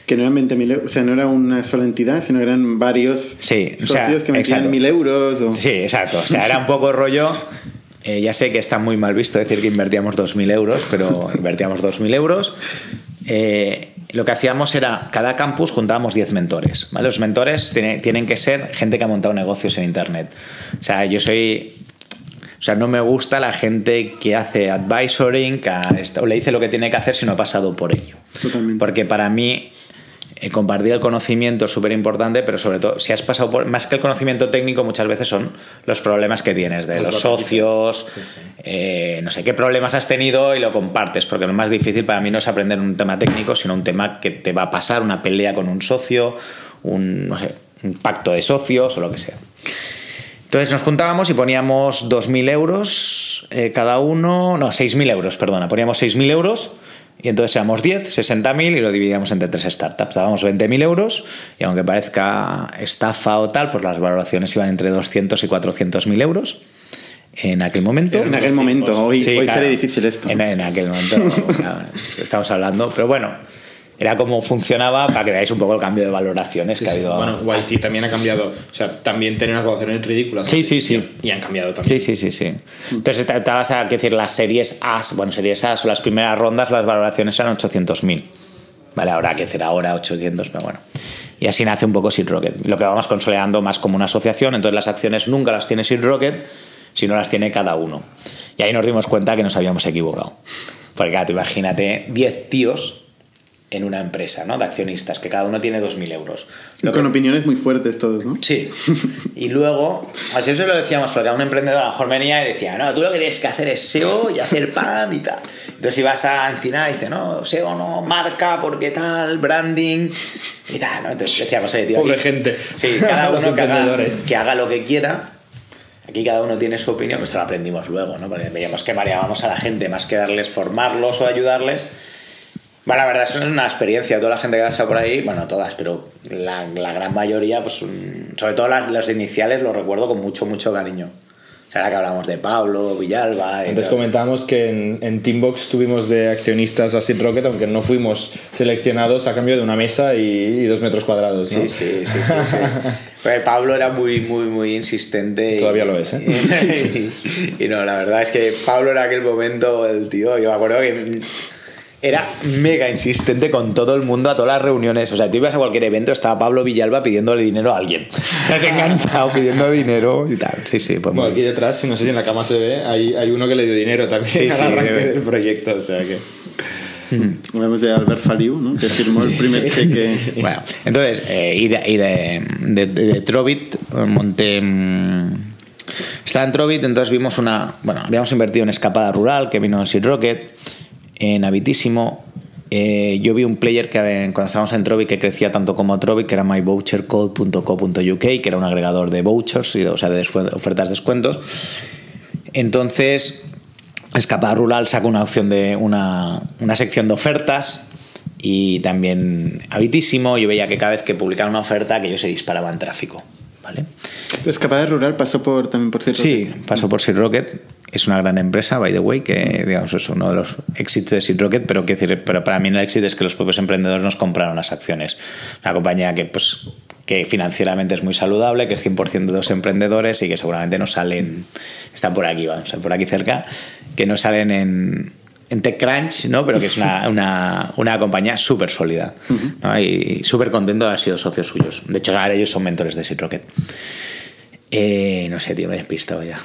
[0.08, 0.86] Que no eran 20.000 euros.
[0.86, 4.32] O sea, no era una sola entidad, sino eran varios Sí, o socios sea, que
[4.32, 4.70] metían exacto.
[4.72, 5.42] 1.000 euros.
[5.42, 5.56] O...
[5.56, 6.18] Sí, exacto.
[6.20, 7.30] O sea, era un poco rollo.
[8.06, 11.82] eh, ya sé que está muy mal visto decir que invertíamos 2.000 euros, pero invertíamos
[11.84, 12.54] 2.000 euros.
[13.28, 16.88] Eh, lo que hacíamos era, cada campus juntábamos 10 mentores.
[16.92, 17.08] ¿vale?
[17.08, 20.32] Los mentores tiene- tienen que ser gente que ha montado negocios en Internet.
[20.80, 21.74] O sea, yo soy...
[22.60, 25.72] O sea, no me gusta la gente que hace advisoring, que
[26.20, 28.18] o le dice lo que tiene que hacer si no ha pasado por ello.
[28.42, 28.80] Totalmente.
[28.80, 29.72] Porque para mí
[30.48, 33.66] compartir el conocimiento es súper importante, pero sobre todo, si has pasado por.
[33.66, 35.52] Más que el conocimiento técnico, muchas veces son
[35.86, 38.08] los problemas que tienes de los socios,
[38.64, 42.22] eh, no sé qué problemas has tenido y lo compartes, porque lo más difícil para
[42.22, 45.02] mí no es aprender un tema técnico, sino un tema que te va a pasar,
[45.02, 46.38] una pelea con un socio,
[46.84, 49.36] un, no sé, un pacto de socios o lo que sea.
[50.46, 56.02] Entonces nos juntábamos y poníamos 2.000 euros eh, cada uno, no, 6.000 euros, perdona, poníamos
[56.02, 56.72] 6.000 euros
[57.22, 60.16] y entonces éramos 10, 60.000 y lo dividíamos entre tres startups.
[60.16, 61.26] Dábamos 20.000 euros
[61.60, 66.60] y aunque parezca estafa o tal, pues las valoraciones iban entre 200 y 400.000 euros
[67.36, 68.20] en aquel momento.
[68.20, 70.30] En aquel momento, hoy, hoy sería difícil esto.
[70.30, 71.18] En, en aquel momento,
[72.22, 73.32] estamos hablando, pero bueno,
[74.00, 77.16] era como funcionaba para que veáis un poco el cambio de valoraciones que ha habido.
[77.18, 78.48] Bueno, YC también ha cambiado.
[78.48, 80.48] O sea, también tenía unas valoraciones ridículas.
[80.48, 81.18] Sí, sí, sí.
[81.22, 82.00] Y han cambiado también.
[82.00, 82.32] Sí, sí, sí.
[82.32, 82.56] sí.
[82.92, 86.86] Entonces, vas a decir las series A, bueno, series A, o las primeras rondas, las
[86.86, 88.24] valoraciones eran 800.000.
[88.96, 90.80] Vale, ahora que decir ahora 800, pero bueno.
[91.42, 92.66] Y así nace un poco Seed Rocket.
[92.66, 96.02] Lo que vamos consolidando más como una asociación, entonces las acciones nunca las tiene Seed
[96.02, 96.46] Rocket,
[96.94, 98.04] sino las tiene cada uno.
[98.58, 100.34] Y ahí nos dimos cuenta que nos habíamos equivocado.
[100.96, 103.02] Porque, claro, imagínate 10 tíos
[103.72, 104.58] en una empresa, ¿no?
[104.58, 106.48] De accionistas, que cada uno tiene 2.000 euros.
[106.92, 108.38] con opiniones muy fuertes todos, ¿no?
[108.42, 108.72] Sí.
[109.36, 112.54] y luego, así eso lo decíamos, porque a un emprendedor a lo mejor venía y
[112.54, 115.40] decía, no, tú lo que tienes que hacer es SEO y hacer PAM y tal.
[115.68, 120.10] Entonces ibas a Encinar y dice, no, SEO no, marca, porque tal, branding
[120.70, 121.12] y tal, ¿no?
[121.12, 122.00] Entonces decíamos, oye, tío...
[122.00, 122.58] Pobre gente.
[122.76, 125.40] Sí, cada uno que haga, que haga lo que quiera
[126.10, 128.28] Aquí cada uno tiene su opinión, esto lo aprendimos luego, ¿no?
[128.28, 131.86] Porque veíamos que mareábamos a la gente más que darles, formarlos o ayudarles,
[132.86, 134.18] bueno, la verdad es una experiencia.
[134.20, 137.84] Toda la gente que pasa por ahí, bueno, todas, pero la, gran mayoría, pues
[138.38, 141.12] sobre todo las, los iniciales, los recuerdo con mucho, mucho cariño.
[141.70, 143.60] O sea, que hablamos de Pablo, Villalba.
[143.60, 148.32] Antes comentábamos que en, en, Teambox tuvimos de accionistas a Sid Rocket, aunque no fuimos
[148.52, 151.54] seleccionados a cambio de una mesa y, dos metros cuadrados.
[151.54, 151.62] ¿no?
[151.62, 152.18] Sí, sí, sí.
[152.26, 152.58] sí,
[153.22, 155.60] pues Pablo era muy, muy, muy insistente.
[155.60, 156.24] Todavía lo es, ¿eh?
[157.60, 160.56] y, y, no, la verdad es que Pablo en aquel momento, el tío, yo me
[160.56, 161.22] acuerdo que
[162.02, 165.12] era mega insistente con todo el mundo a todas las reuniones.
[165.12, 168.08] O sea, tú ibas a cualquier evento, estaba Pablo Villalba pidiéndole dinero a alguien.
[168.50, 170.60] Has enganchado pidiendo dinero y tal.
[170.66, 171.00] Sí, sí.
[171.00, 173.32] Pues bueno, aquí detrás, si no sé si en la cama se ve, hay, hay
[173.32, 175.76] uno que le dio dinero también sí, al arranque del proyecto.
[175.76, 176.18] O sea que.
[177.54, 178.78] Hablamos de Albert Faliu, ¿no?
[178.80, 180.16] que firmó el primer cheque.
[180.40, 184.62] bueno, entonces, eh, y, de, y de, de, de, Trovit monté.
[184.62, 185.50] Mm,
[186.24, 187.74] estaba en Trovit, entonces vimos una.
[187.82, 190.52] Bueno, habíamos invertido en Escapada Rural, que vino en Rocket
[191.20, 192.24] en Habitísimo.
[192.72, 194.00] Eh, yo vi un player que
[194.34, 198.64] cuando estábamos en Trovi que crecía tanto como Trovi, que era myvouchercode.co.uk, que era un
[198.64, 201.40] agregador de vouchers, o sea, de ofertas descuentos.
[202.54, 203.44] Entonces,
[204.16, 207.82] Escapada Rural saca una opción de una, una sección de ofertas
[208.42, 210.38] y también Habitísimo.
[210.38, 213.24] Yo veía que cada vez que publicaban una oferta, que yo se disparaba en tráfico.
[213.64, 213.86] ¿Vale?
[214.46, 216.16] Escapada Rural pasó por, también por Rocket.
[216.16, 220.10] Sí, pasó por Seed Rocket es una gran empresa, by the way, que digamos es
[220.10, 223.16] uno de los éxitos de Seed Rocket, pero, que, pero para mí el éxito es
[223.16, 225.18] que los propios emprendedores nos compraron las acciones.
[225.64, 226.68] Una compañía que, pues,
[227.06, 230.88] que financieramente es muy saludable, que es 100% de dos emprendedores y que seguramente no
[230.88, 231.46] salen,
[231.94, 233.46] están por aquí, vamos, por aquí cerca,
[233.96, 235.14] que no salen en,
[235.50, 236.46] en TechCrunch, ¿no?
[236.46, 239.16] pero que es una, una, una compañía súper sólida
[239.64, 239.80] ¿no?
[239.80, 241.82] y súper contento de haber sido socios suyos.
[241.88, 243.44] De hecho, ahora ellos son mentores de Seed Rocket.
[244.72, 246.40] Eh, no sé, tío, me he despistado ya.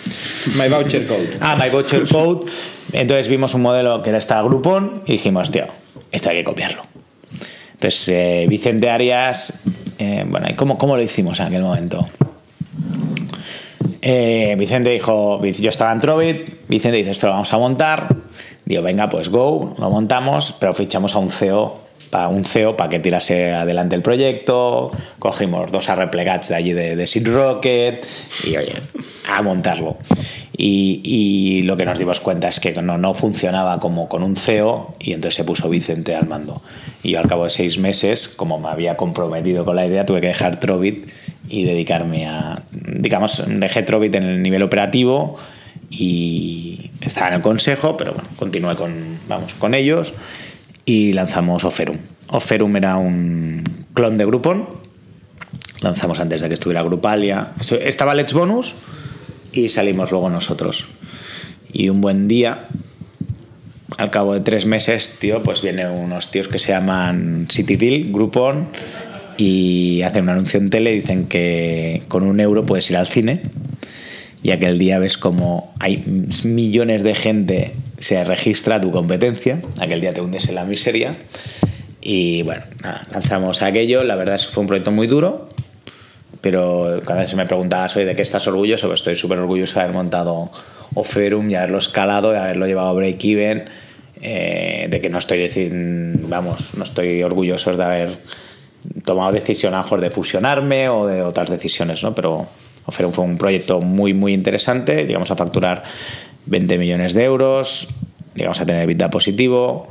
[0.56, 1.36] My Voucher Code.
[1.40, 2.50] Ah, My Voucher Code.
[2.92, 5.66] Entonces vimos un modelo que era esta Groupon y dijimos, tío,
[6.10, 6.82] esto hay que copiarlo.
[7.72, 9.52] Entonces, eh, Vicente Arias,
[9.98, 12.08] eh, bueno, ¿cómo, ¿cómo lo hicimos en aquel momento?
[14.00, 18.14] Vicente dijo, yo estaba en Trovit, Vicente dice, esto lo vamos a montar.
[18.64, 21.83] Digo, venga, pues go, lo montamos, pero fichamos a un CEO
[22.28, 27.06] un CEO para que tirase adelante el proyecto, cogimos dos arreplegats de allí de, de
[27.06, 28.06] Seed Rocket
[28.44, 28.74] y oye,
[29.28, 29.98] a montarlo.
[30.56, 34.94] Y, lo que nos dimos cuenta es que no, no funcionaba como con un CEO
[35.00, 36.62] y entonces se puso Vicente al mando.
[37.02, 40.20] Y yo al cabo de seis meses, como me había comprometido con la idea, tuve
[40.20, 41.08] que dejar Trovit
[41.48, 45.36] y dedicarme a, digamos, dejé Trovit en el nivel operativo
[45.90, 50.14] y estaba en el consejo, pero bueno, continué con, vamos, con ellos
[50.84, 51.98] y lanzamos Oferum.
[52.28, 54.66] Oferum era un clon de Groupon.
[55.80, 57.52] Lanzamos antes de que estuviera Grupalia.
[57.80, 58.74] Estaba Let's Bonus
[59.52, 60.86] y salimos luego nosotros.
[61.72, 62.66] Y un buen día,
[63.98, 68.68] al cabo de tres meses, tío, pues vienen unos tíos que se llaman CityDeal, Groupon,
[69.36, 73.06] y hacen un anuncio en tele y dicen que con un euro puedes ir al
[73.06, 73.42] cine
[74.44, 76.04] y aquel día ves como hay
[76.44, 81.12] millones de gente se registra tu competencia, aquel día te hundes en la miseria.
[82.00, 82.62] Y bueno,
[83.12, 85.48] lanzamos aquello, la verdad es que fue un proyecto muy duro,
[86.40, 89.76] pero cada vez se me preguntaba soy de qué estás orgulloso, pues estoy súper orgulloso
[89.76, 90.50] de haber montado
[90.94, 93.64] Oferum y haberlo escalado, de haberlo llevado a break-even,
[94.20, 95.48] eh, de que no estoy,
[96.28, 98.18] vamos, no estoy orgulloso de haber
[99.04, 102.14] tomado decisión a mejor de fusionarme o de otras decisiones, ¿no?
[102.14, 102.46] Pero
[102.86, 105.84] Oferum fue un proyecto muy, muy interesante, llegamos a facturar
[106.46, 107.88] 20 millones de euros,
[108.34, 109.88] llegamos a tener vida positivo,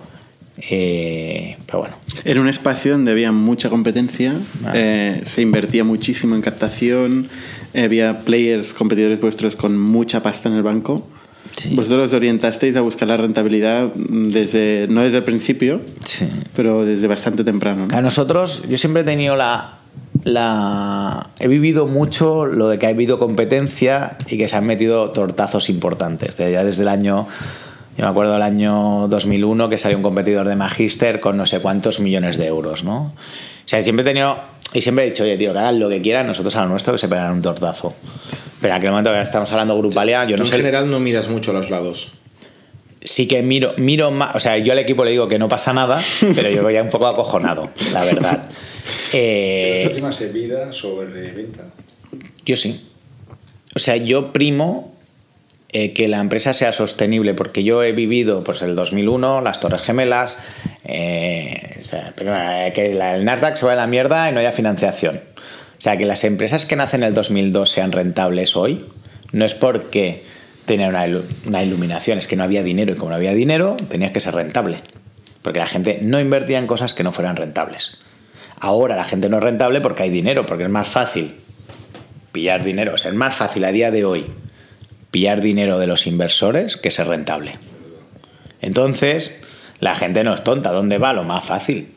[0.70, 1.96] eh, pero bueno.
[2.24, 4.36] Era un espacio donde había mucha competencia,
[4.74, 7.28] eh, se invertía muchísimo en captación,
[7.76, 11.08] había players, competidores vuestros con mucha pasta en el banco.
[11.72, 15.82] Vosotros os orientasteis a buscar la rentabilidad desde, no desde el principio,
[16.56, 17.88] pero desde bastante temprano.
[17.92, 19.78] A nosotros, yo siempre he tenido la,
[20.24, 21.30] la.
[21.40, 25.70] He vivido mucho lo de que ha habido competencia y que se han metido tortazos
[25.70, 26.38] importantes.
[26.38, 27.28] Ya desde el año
[27.98, 31.60] yo me acuerdo del año 2001 que salió un competidor de Magister con no sé
[31.60, 33.14] cuántos millones de euros, ¿no?
[33.14, 34.36] O sea, siempre he tenido,
[34.74, 36.94] y siempre he dicho, oye, tío, que hagan lo que quieran, nosotros a lo nuestro
[36.94, 37.94] que se pegan un tortazo.
[38.60, 40.56] Pero en aquel momento que estamos hablando grupalia, yo no en sé...
[40.56, 42.14] En general no miras mucho a los lados.
[43.04, 45.72] Sí que miro, miro más, o sea, yo al equipo le digo que no pasa
[45.72, 46.02] nada,
[46.36, 48.50] pero yo voy un poco acojonado, la verdad.
[49.14, 51.66] Eh, primas vida sobre venta?
[52.46, 52.90] Yo sí.
[53.76, 54.94] O sea, yo primo
[55.76, 59.82] eh, que la empresa sea sostenible, porque yo he vivido pues el 2001, las Torres
[59.82, 60.38] Gemelas,
[60.86, 65.18] eh, eh, que el Nasdaq se va a la mierda y no haya financiación.
[65.18, 68.86] O sea, que las empresas que nacen en el 2002 sean rentables hoy,
[69.32, 70.24] no es porque
[70.68, 71.08] tenían una,
[71.48, 74.36] una iluminación, es que no había dinero y como no había dinero, tenías que ser
[74.36, 74.78] rentable.
[75.42, 77.98] Porque la gente no invertía en cosas que no fueran rentables.
[78.64, 81.36] Ahora la gente no es rentable porque hay dinero, porque es más fácil
[82.32, 82.94] pillar dinero.
[82.94, 84.28] O sea, es más fácil a día de hoy
[85.12, 87.58] pillar dinero de los inversores que ser rentable.
[88.62, 89.36] Entonces,
[89.82, 90.72] la gente no es tonta.
[90.72, 91.12] ¿Dónde va?
[91.12, 91.90] Lo más fácil.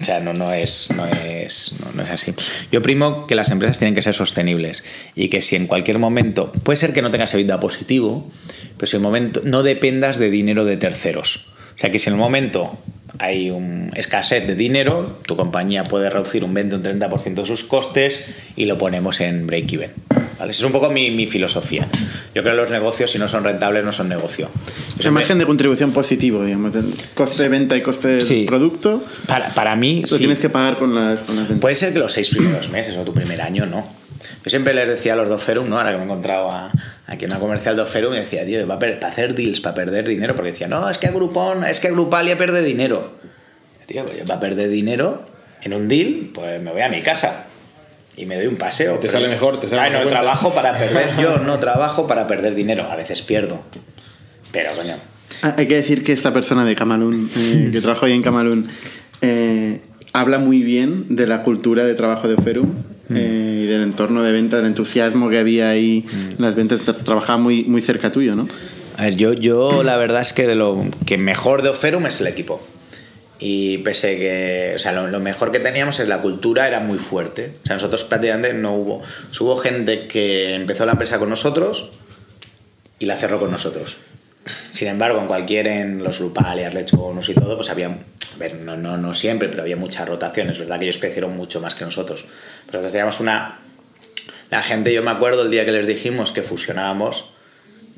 [0.00, 2.34] O sea, no, no, es, no, es, no, es así.
[2.72, 4.82] Yo primo que las empresas tienen que ser sostenibles
[5.14, 8.28] y que si en cualquier momento, puede ser que no tengas vida positivo,
[8.76, 11.46] pero si en el momento no dependas de dinero de terceros.
[11.76, 12.76] O sea, que si en el momento
[13.18, 17.46] hay un escasez de dinero, tu compañía puede reducir un 20 o un 30% de
[17.46, 18.20] sus costes
[18.56, 19.90] y lo ponemos en break-even.
[20.36, 21.86] Esa es un poco mi, filosofía.
[22.34, 24.50] Yo creo que los negocios, si no son rentables, no son negocio.
[24.98, 26.72] Es un margen de contribución positivo, digamos.
[27.14, 29.04] Coste de venta y coste de producto.
[29.26, 30.02] Para, para mí.
[30.10, 31.60] Lo tienes que pagar con las, con las ventas.
[31.60, 33.86] Puede ser que los seis primeros meses o tu primer año no.
[34.44, 35.78] Yo siempre les decía a los dos Ferum, ¿no?
[35.78, 36.72] Ahora que me he encontrado a,
[37.12, 39.74] aquí en una comercial de Ferum, y decía, tío, va a para hacer deals, para
[39.74, 43.12] perder dinero, porque decía, no, es que a Groupon, es que a Grupalia pierde dinero.
[43.86, 45.24] Tío, pues va a perder dinero
[45.62, 47.44] en un deal, pues me voy a mi casa
[48.16, 48.98] y me doy un paseo.
[48.98, 50.04] Te sale mejor, te sale mejor.
[50.04, 53.62] no trabajo para perder, yo no trabajo para perder dinero, a veces pierdo.
[54.50, 54.96] Pero coño.
[55.42, 58.68] Ah, hay que decir que esta persona de Camalún, eh, que trabaja hoy en Camalún,
[59.20, 59.80] eh,
[60.12, 62.74] habla muy bien de la cultura de trabajo de Ferum
[63.08, 63.16] mm.
[63.16, 66.04] eh, y del entorno de venta, del entusiasmo que había ahí.
[66.06, 66.42] Mm.
[66.42, 68.48] Las ventas trabajaba muy, muy cerca tuyo, ¿no?
[68.96, 72.20] A ver, yo, yo la verdad es que de lo que mejor de Oferum es
[72.20, 72.60] el equipo.
[73.44, 77.54] Y pese que, o sea, lo, mejor que teníamos es la cultura era muy fuerte.
[77.64, 79.02] O sea, nosotros prácticamente no hubo.
[79.40, 81.90] Hubo gente que empezó la empresa con nosotros
[83.00, 83.96] y la cerró con nosotros.
[84.70, 87.96] Sin embargo, en cualquier, en los Lupalias, Lechbonos y todo, pues había,
[88.42, 90.78] ver, no, no, no siempre, pero había muchas rotaciones, ¿verdad?
[90.78, 92.24] Que ellos crecieron mucho más que nosotros.
[92.66, 93.58] Pero nosotros teníamos una.
[94.50, 97.24] La gente, yo me acuerdo el día que les dijimos que fusionábamos,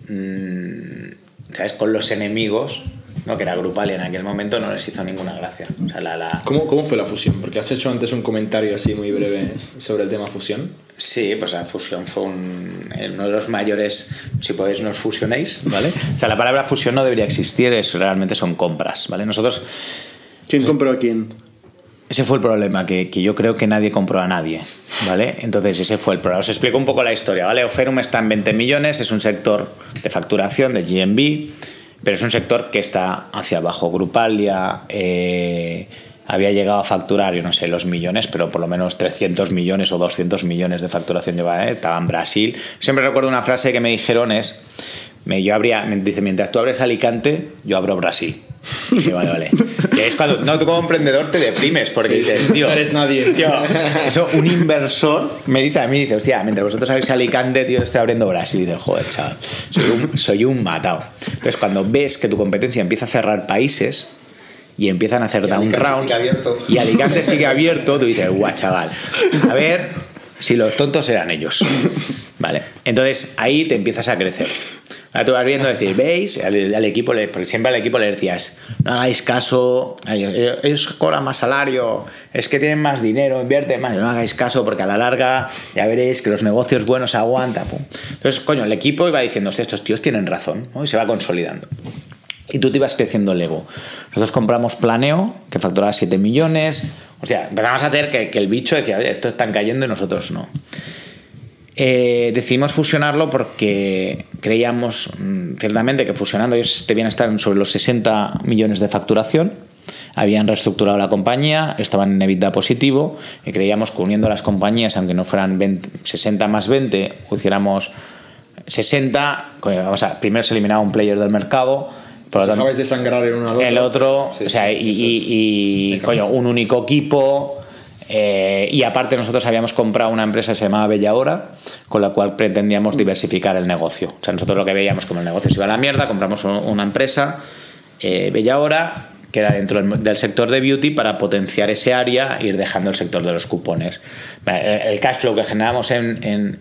[0.09, 1.09] mmm,
[1.53, 1.73] ¿sabes?
[1.73, 2.83] Con los enemigos
[3.27, 5.67] no, que era grupal y en aquel momento no les hizo ninguna gracia.
[5.85, 7.41] O sea, la, ¿Cómo, ¿Cómo, fue la fusión?
[7.41, 10.73] Porque has hecho antes un comentario así muy breve sobre el tema fusión.
[10.97, 15.91] Sí, pues la fusión fue un, uno de los mayores, si podéis nos fusionéis, ¿vale?
[16.15, 19.25] O sea, la palabra fusión no debería existir, es, realmente son compras, ¿vale?
[19.25, 19.63] Nosotros...
[20.49, 21.29] ¿Quién compró a quién?
[22.09, 24.61] Ese fue el problema, que, que, yo creo que nadie compró a nadie,
[25.07, 25.35] ¿vale?
[25.41, 26.41] Entonces ese fue el problema.
[26.41, 27.65] Os explico un poco la historia, ¿vale?
[27.65, 29.73] Oferum está en 20 millones, es un sector
[30.03, 31.51] de facturación, de GMB,
[32.05, 33.91] pero es un sector que está hacia abajo.
[33.91, 35.89] Grupalia eh,
[36.27, 39.91] había llegado a facturar, yo no sé los millones, pero por lo menos 300 millones
[39.93, 41.73] o 200 millones de facturación llevaba, ¿eh?
[41.73, 42.57] estaba en Brasil.
[42.79, 44.63] Siempre recuerdo una frase que me dijeron es,
[45.25, 48.43] me, yo abría, me dice, mientras tú abres Alicante, yo abro Brasil.
[48.91, 49.51] Y dije, vale, vale.
[49.97, 53.25] Y es cuando, no, tú como emprendedor te deprimes porque dices, tío, no eres nadie.
[53.33, 53.49] Tío,
[54.07, 58.01] eso, un inversor me dice a mí, dice, hostia, mientras vosotros abrís Alicante, tío, estoy
[58.01, 58.61] abriendo Brasil.
[58.61, 59.37] Y dice, joder, chaval,
[59.71, 61.05] soy un, soy un matado.
[61.27, 64.09] Entonces, cuando ves que tu competencia empieza a cerrar países,
[64.77, 66.13] y empiezan a hacer down rounds
[66.69, 68.91] y Alicante sigue abierto, tú dices, guau, chaval,
[69.49, 69.91] a ver
[70.39, 71.65] si los tontos eran ellos.
[72.39, 72.63] Vale.
[72.85, 74.47] Entonces ahí te empiezas a crecer.
[75.15, 76.43] Ahora tú vas viendo decir, ¿veis?
[76.43, 81.37] Al, equipo, le, porque siempre al equipo le decías, no hagáis caso, ellos cobran más
[81.37, 85.51] salario, es que tienen más dinero, invierten más, no hagáis caso porque a la larga
[85.73, 87.65] ya veréis que los negocios buenos aguantan.
[87.69, 87.79] pum.
[88.11, 90.83] Entonces, coño, el equipo iba diciendo, "Hostia, estos tíos tienen razón, ¿no?
[90.83, 91.69] y se va consolidando.
[92.51, 93.65] Y tú te ibas creciendo el ego.
[94.09, 96.91] Nosotros compramos Planeo, que facturaba 7 millones.
[97.21, 99.89] O sea, empezamos a hacer que, que el bicho decía, "Oye, estos están cayendo y
[99.89, 100.49] nosotros no.
[101.77, 108.41] Eh, decidimos fusionarlo porque creíamos mm, ciertamente que fusionando ellos debían estar sobre los 60
[108.45, 109.53] millones de facturación.
[110.15, 115.15] Habían reestructurado la compañía, estaban en EBITDA positivo y creíamos que uniendo las compañías, aunque
[115.15, 117.91] no fueran 20 60 más 20, o hiciéramos
[118.67, 121.89] 60, coño, vamos a, primero se eliminaba un player del mercado,
[122.31, 123.69] por lo tanto, de sangrar en uno al otro.
[123.69, 127.59] el otro, Sí, o sea, sí, y, y- y, coño, un único equipo.
[128.09, 131.49] Eh, y aparte nosotros habíamos comprado una empresa que se llamaba Bella Hora,
[131.89, 134.15] con la cual pretendíamos diversificar el negocio.
[134.21, 136.45] O sea, nosotros lo que veíamos como el negocio se iba a la mierda, compramos
[136.45, 137.41] un- una empresa,
[138.01, 142.47] eh, Bella Hora, que era dentro del, sector de beauty, para potenciar ese área e
[142.47, 144.01] ir dejando el sector de los cupones.
[144.47, 146.57] El cash flow que generamos en,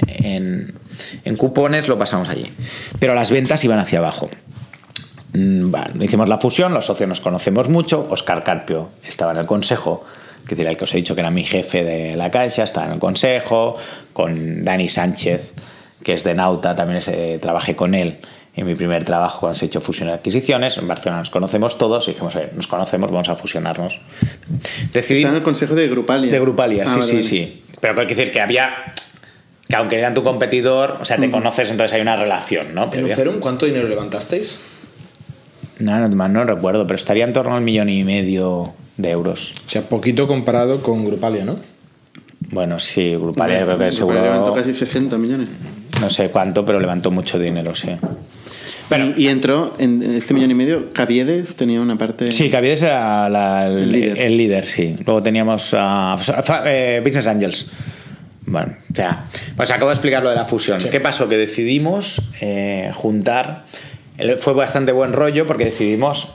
[1.38, 2.52] cupones lo pasamos allí.
[3.00, 4.28] Pero las ventas iban hacia abajo.
[5.34, 8.08] Mm, hicimos la fusión, los socios nos conocemos mucho.
[8.10, 10.04] Oscar Carpio estaba en el consejo,
[10.48, 12.88] que decir, el que os he dicho que era mi jefe de la Caixa, estaba
[12.88, 13.78] en el consejo,
[14.14, 15.54] con Dani Sánchez,
[16.04, 18.18] que es de Nauta, también es, eh, trabajé con él
[18.56, 20.78] en mi primer trabajo cuando se ha hecho fusión y adquisiciones.
[20.78, 24.00] En Barcelona nos conocemos todos y dijimos, "Oye, nos conocemos, vamos a fusionarnos.
[24.94, 26.32] Decidí Está en el consejo de Grupalia.
[26.32, 27.24] de Grupalia, Ah, sí, vale, sí, vale.
[27.24, 27.64] sí.
[27.80, 28.70] Pero hay que decir que había.
[29.68, 32.92] Que aunque eran tu competidor, o sea, te conoces, entonces hay una relación, ¿no?
[32.94, 34.60] ¿En Ucerum cuánto dinero levantasteis?
[35.80, 39.54] no, no, más no recuerdo, pero estaría en torno al millón y medio de euros.
[39.66, 41.58] O sea, poquito comparado con Grupalia, ¿no?
[42.52, 44.22] Bueno, sí, Grupalia creo que Grupalia seguro.
[44.22, 45.48] levantó casi 60 millones.
[46.02, 47.90] No sé cuánto, pero levantó mucho dinero, sí.
[48.90, 50.90] Pero, y, y entró en este millón y medio.
[50.92, 52.32] Caviedes tenía una parte.
[52.32, 54.20] sí, Caviedes era la- el, El líder.
[54.22, 54.98] el líder, sí.
[55.06, 56.18] Luego teníamos a
[57.04, 57.68] Business Angels.
[58.46, 59.26] Bueno, o sea,
[59.56, 60.78] pues acabo de explicar lo de la fusión.
[60.92, 61.30] ¿Qué pasó?
[61.30, 63.64] Que decidimos eh, juntar.
[64.18, 66.28] el- Fue bastante buen rollo porque decidimos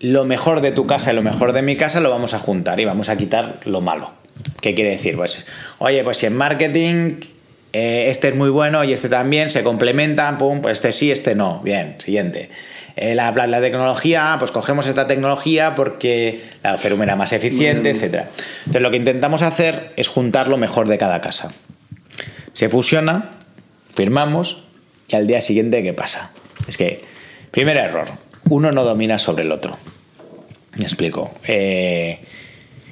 [0.00, 2.80] lo mejor de tu casa y lo mejor de mi casa lo vamos a juntar
[2.80, 4.12] y vamos a quitar lo malo.
[4.60, 5.16] ¿Qué quiere decir?
[5.16, 5.46] Pues,
[5.78, 7.20] oye, pues si en marketing
[7.72, 11.34] eh, este es muy bueno y este también, se complementan, pum, pues este sí, este
[11.34, 11.60] no.
[11.60, 12.50] Bien, siguiente.
[12.96, 18.26] Eh, la, la- tecnología, pues cogemos esta tecnología porque la Ferum era más eficiente, etc.
[18.60, 21.52] Entonces lo que intentamos hacer es juntar lo mejor de cada casa.
[22.52, 23.30] Se fusiona,
[23.94, 24.64] firmamos
[25.08, 26.30] y al día siguiente, ¿qué pasa?
[26.66, 27.04] Es que,
[27.52, 28.08] primer error,
[28.50, 29.78] uno no domina sobre el otro.
[30.76, 31.32] Me explico.
[31.46, 32.20] Eh,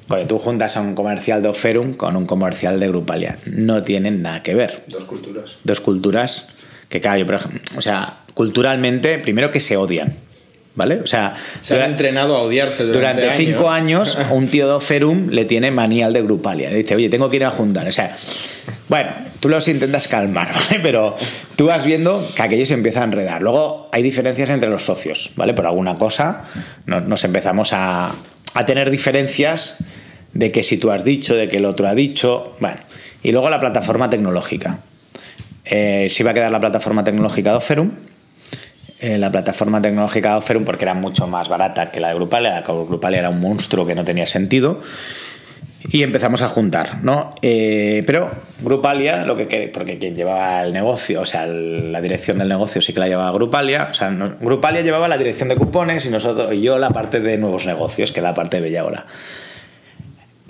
[0.09, 4.23] cuando tú juntas a un comercial de Oferum con un comercial de Grupalia, no tienen
[4.23, 4.85] nada que ver.
[4.89, 5.57] Dos culturas.
[5.65, 6.49] Dos culturas
[6.89, 10.17] que, claro, yo, por ejemplo, o sea, culturalmente, primero que se odian,
[10.79, 11.01] ¿vale?
[11.01, 15.29] O sea, Se han entrenado a odiarse durante, durante cinco años, un tío de Oferum
[15.29, 16.71] le tiene manía al de Grupalia.
[16.71, 17.87] Dice, oye, tengo que ir a juntar.
[17.89, 18.17] O sea,
[18.89, 19.11] bueno,
[19.41, 20.79] tú los intentas calmar, ¿vale?
[20.81, 21.17] Pero
[21.57, 23.43] tú vas viendo que aquellos se empieza a enredar.
[23.43, 25.53] Luego hay diferencias entre los socios, ¿vale?
[25.53, 26.45] Por alguna cosa
[26.87, 28.13] no- nos empezamos a,
[28.55, 29.79] a tener diferencias
[30.33, 32.79] de que si tú has dicho, de que el otro ha dicho, bueno.
[33.23, 34.79] Y luego la plataforma tecnológica.
[35.65, 37.91] Eh, se iba a quedar la plataforma tecnológica de Oferum,
[39.01, 42.51] eh, la plataforma tecnológica de Oferum porque era mucho más barata que la de Grupalia.
[42.51, 44.81] La de Grupalia era un monstruo que no tenía sentido.
[45.91, 47.35] Y empezamos a juntar, ¿no?
[47.41, 52.49] Eh, pero Grupalia, lo que porque quien llevaba el negocio, o sea, la dirección del
[52.49, 53.89] negocio sí que la llevaba Grupalia.
[53.91, 57.39] O sea, Grupalia llevaba la dirección de cupones y nosotros y yo la parte de
[57.39, 59.07] nuevos negocios, que es la parte de Bella Hora.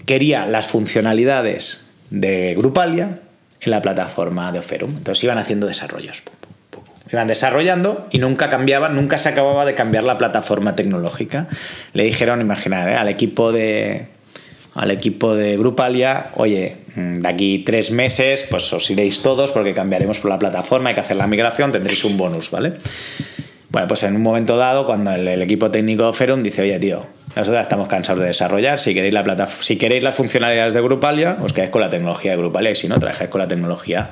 [0.07, 3.21] Quería las funcionalidades de Grupalia
[3.61, 4.97] en la plataforma de Oferum.
[4.97, 6.23] Entonces iban haciendo desarrollos.
[7.13, 11.49] Iban desarrollando y nunca cambiaba, nunca se acababa de cambiar la plataforma tecnológica.
[11.95, 12.97] Le dijeron, imaginar, ¿eh?
[12.97, 14.09] al equipo de
[14.75, 19.75] al equipo de Grupalia, oye, mm, de aquí tres meses, pues os iréis todos porque
[19.75, 22.75] cambiaremos por la plataforma, hay que hacer la migración, tendréis un bonus, ¿vale?
[23.71, 27.05] Bueno, pues en un momento dado, cuando el, equipo técnico de Ferum dice, oye, tío,
[27.35, 31.39] nosotros estamos cansados de desarrollar, si queréis, la plata- si queréis las funcionalidades de Grupalia,
[31.43, 34.11] os quedáis con la tecnología de Grupalia y si no, trabajáis con la tecnología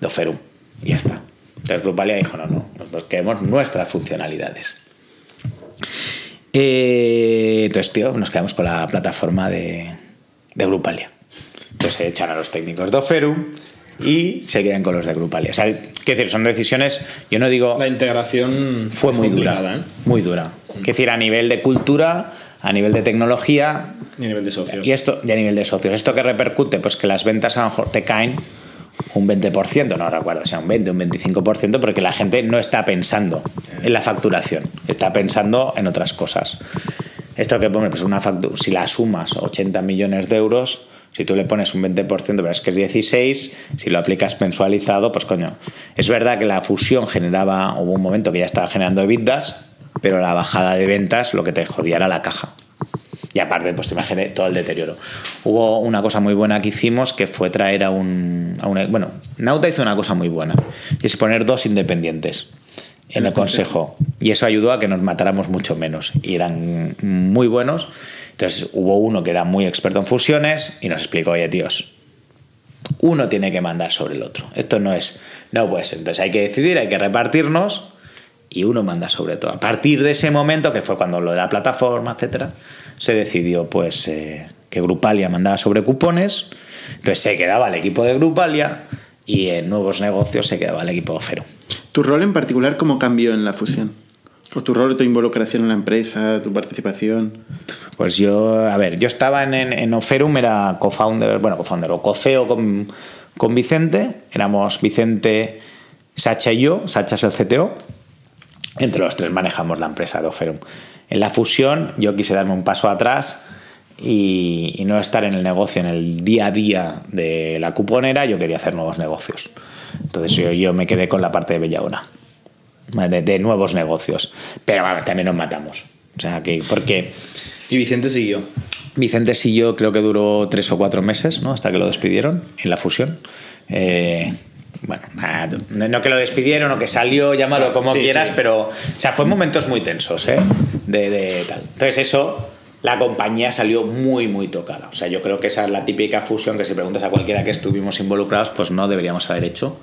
[0.00, 0.36] de Oferum.
[0.82, 1.20] Y ya está.
[1.68, 4.74] Entonces Grupalia dijo, no, no, nosotros queremos nuestras funcionalidades.
[6.54, 9.90] Eh, entonces, tío, nos quedamos con la plataforma de,
[10.54, 11.10] de Grupalia.
[11.72, 13.48] Entonces se echan a los técnicos de Oferum
[14.02, 15.50] y se quedan con los de Grupalia.
[15.50, 15.66] O sea,
[16.06, 19.82] qué decir, son decisiones, yo no digo La integración fue muy dura, ¿eh?
[20.06, 20.52] muy dura.
[20.74, 24.86] Es decir, a nivel de cultura, a nivel de tecnología Y a nivel de socios.
[24.86, 25.92] y esto y a nivel de socios.
[25.92, 28.36] Esto que repercute, pues que las ventas a lo mejor te caen
[29.14, 33.42] un 20%, no recuerdo sea un 20, un 25%, porque la gente no está pensando
[33.82, 36.58] en la facturación, está pensando en otras cosas.
[37.36, 40.80] Esto que pone, pues una factura, si la sumas 80 millones de euros,
[41.12, 45.12] si tú le pones un 20%, pero es que es 16, si lo aplicas mensualizado,
[45.12, 45.56] pues coño.
[45.96, 49.56] Es verdad que la fusión generaba, hubo un momento que ya estaba generando EBITDAs,
[50.00, 52.54] pero la bajada de ventas lo que te jodía era la caja.
[53.34, 54.96] Y aparte, pues te imaginé todo el deterioro.
[55.44, 58.56] Hubo una cosa muy buena que hicimos que fue traer a un.
[58.88, 60.54] Bueno, Nauta hizo una cosa muy buena,
[61.02, 62.46] y es poner dos independientes
[63.10, 63.96] en el consejo.
[64.20, 66.12] Y eso ayudó a que nos matáramos mucho menos.
[66.22, 67.88] Y eran muy buenos.
[68.32, 71.92] Entonces hubo uno que era muy experto en fusiones y nos explicó, oye, tíos,
[73.00, 74.46] uno tiene que mandar sobre el otro.
[74.54, 75.20] Esto no es.
[75.52, 77.84] No pues Entonces hay que decidir, hay que repartirnos
[78.50, 79.52] y uno manda sobre todo.
[79.52, 82.52] A partir de ese momento, que fue cuando lo de la plataforma, etcétera,
[82.98, 86.46] se decidió pues eh, que Grupalia mandaba sobre cupones.
[86.90, 88.84] Entonces se quedaba el equipo de Grupalia
[89.26, 91.44] y en nuevos negocios se quedaba el equipo de Ofero.
[91.92, 93.92] ¿Tu rol en particular cómo cambió en la fusión?
[94.54, 97.44] ¿O tu rol, tu involucración en la empresa, tu participación?
[97.98, 102.46] Pues yo, a ver, yo estaba en, en, Oferum, era co-founder, bueno, co-founder o co-CEO
[102.46, 102.88] con,
[103.36, 105.58] con Vicente, éramos Vicente,
[106.16, 107.74] Sacha y yo, Sacha es el CTO,
[108.78, 110.56] entre los tres manejamos la empresa de Oferum.
[111.10, 113.44] En la fusión yo quise darme un paso atrás
[114.00, 118.26] y, y, no estar en el negocio, en el día a día de la cuponera,
[118.26, 119.50] yo quería hacer nuevos negocios.
[120.00, 122.04] Entonces yo, yo me quedé con la parte de Bellaona,
[122.92, 124.32] de, de nuevos negocios.
[124.64, 125.84] Pero bueno, también nos matamos.
[126.16, 127.12] O sea, que porque...
[127.70, 128.42] ¿Y Vicente siguió?
[128.96, 131.52] Vicente siguió, creo que duró tres o cuatro meses, ¿no?
[131.52, 133.18] Hasta que lo despidieron en la fusión.
[133.68, 134.32] Eh,
[134.82, 135.02] bueno,
[135.70, 138.34] no que lo despidieron o que salió, llámalo como sí, quieras, sí.
[138.36, 140.38] pero o sea, fue momentos muy tensos, ¿eh?
[140.88, 141.60] De, de, tal.
[141.60, 142.48] Entonces eso,
[142.82, 144.88] la compañía salió muy, muy tocada.
[144.92, 147.44] O sea, yo creo que esa es la típica fusión que si preguntas a cualquiera
[147.44, 149.78] que estuvimos involucrados, pues no deberíamos haber hecho.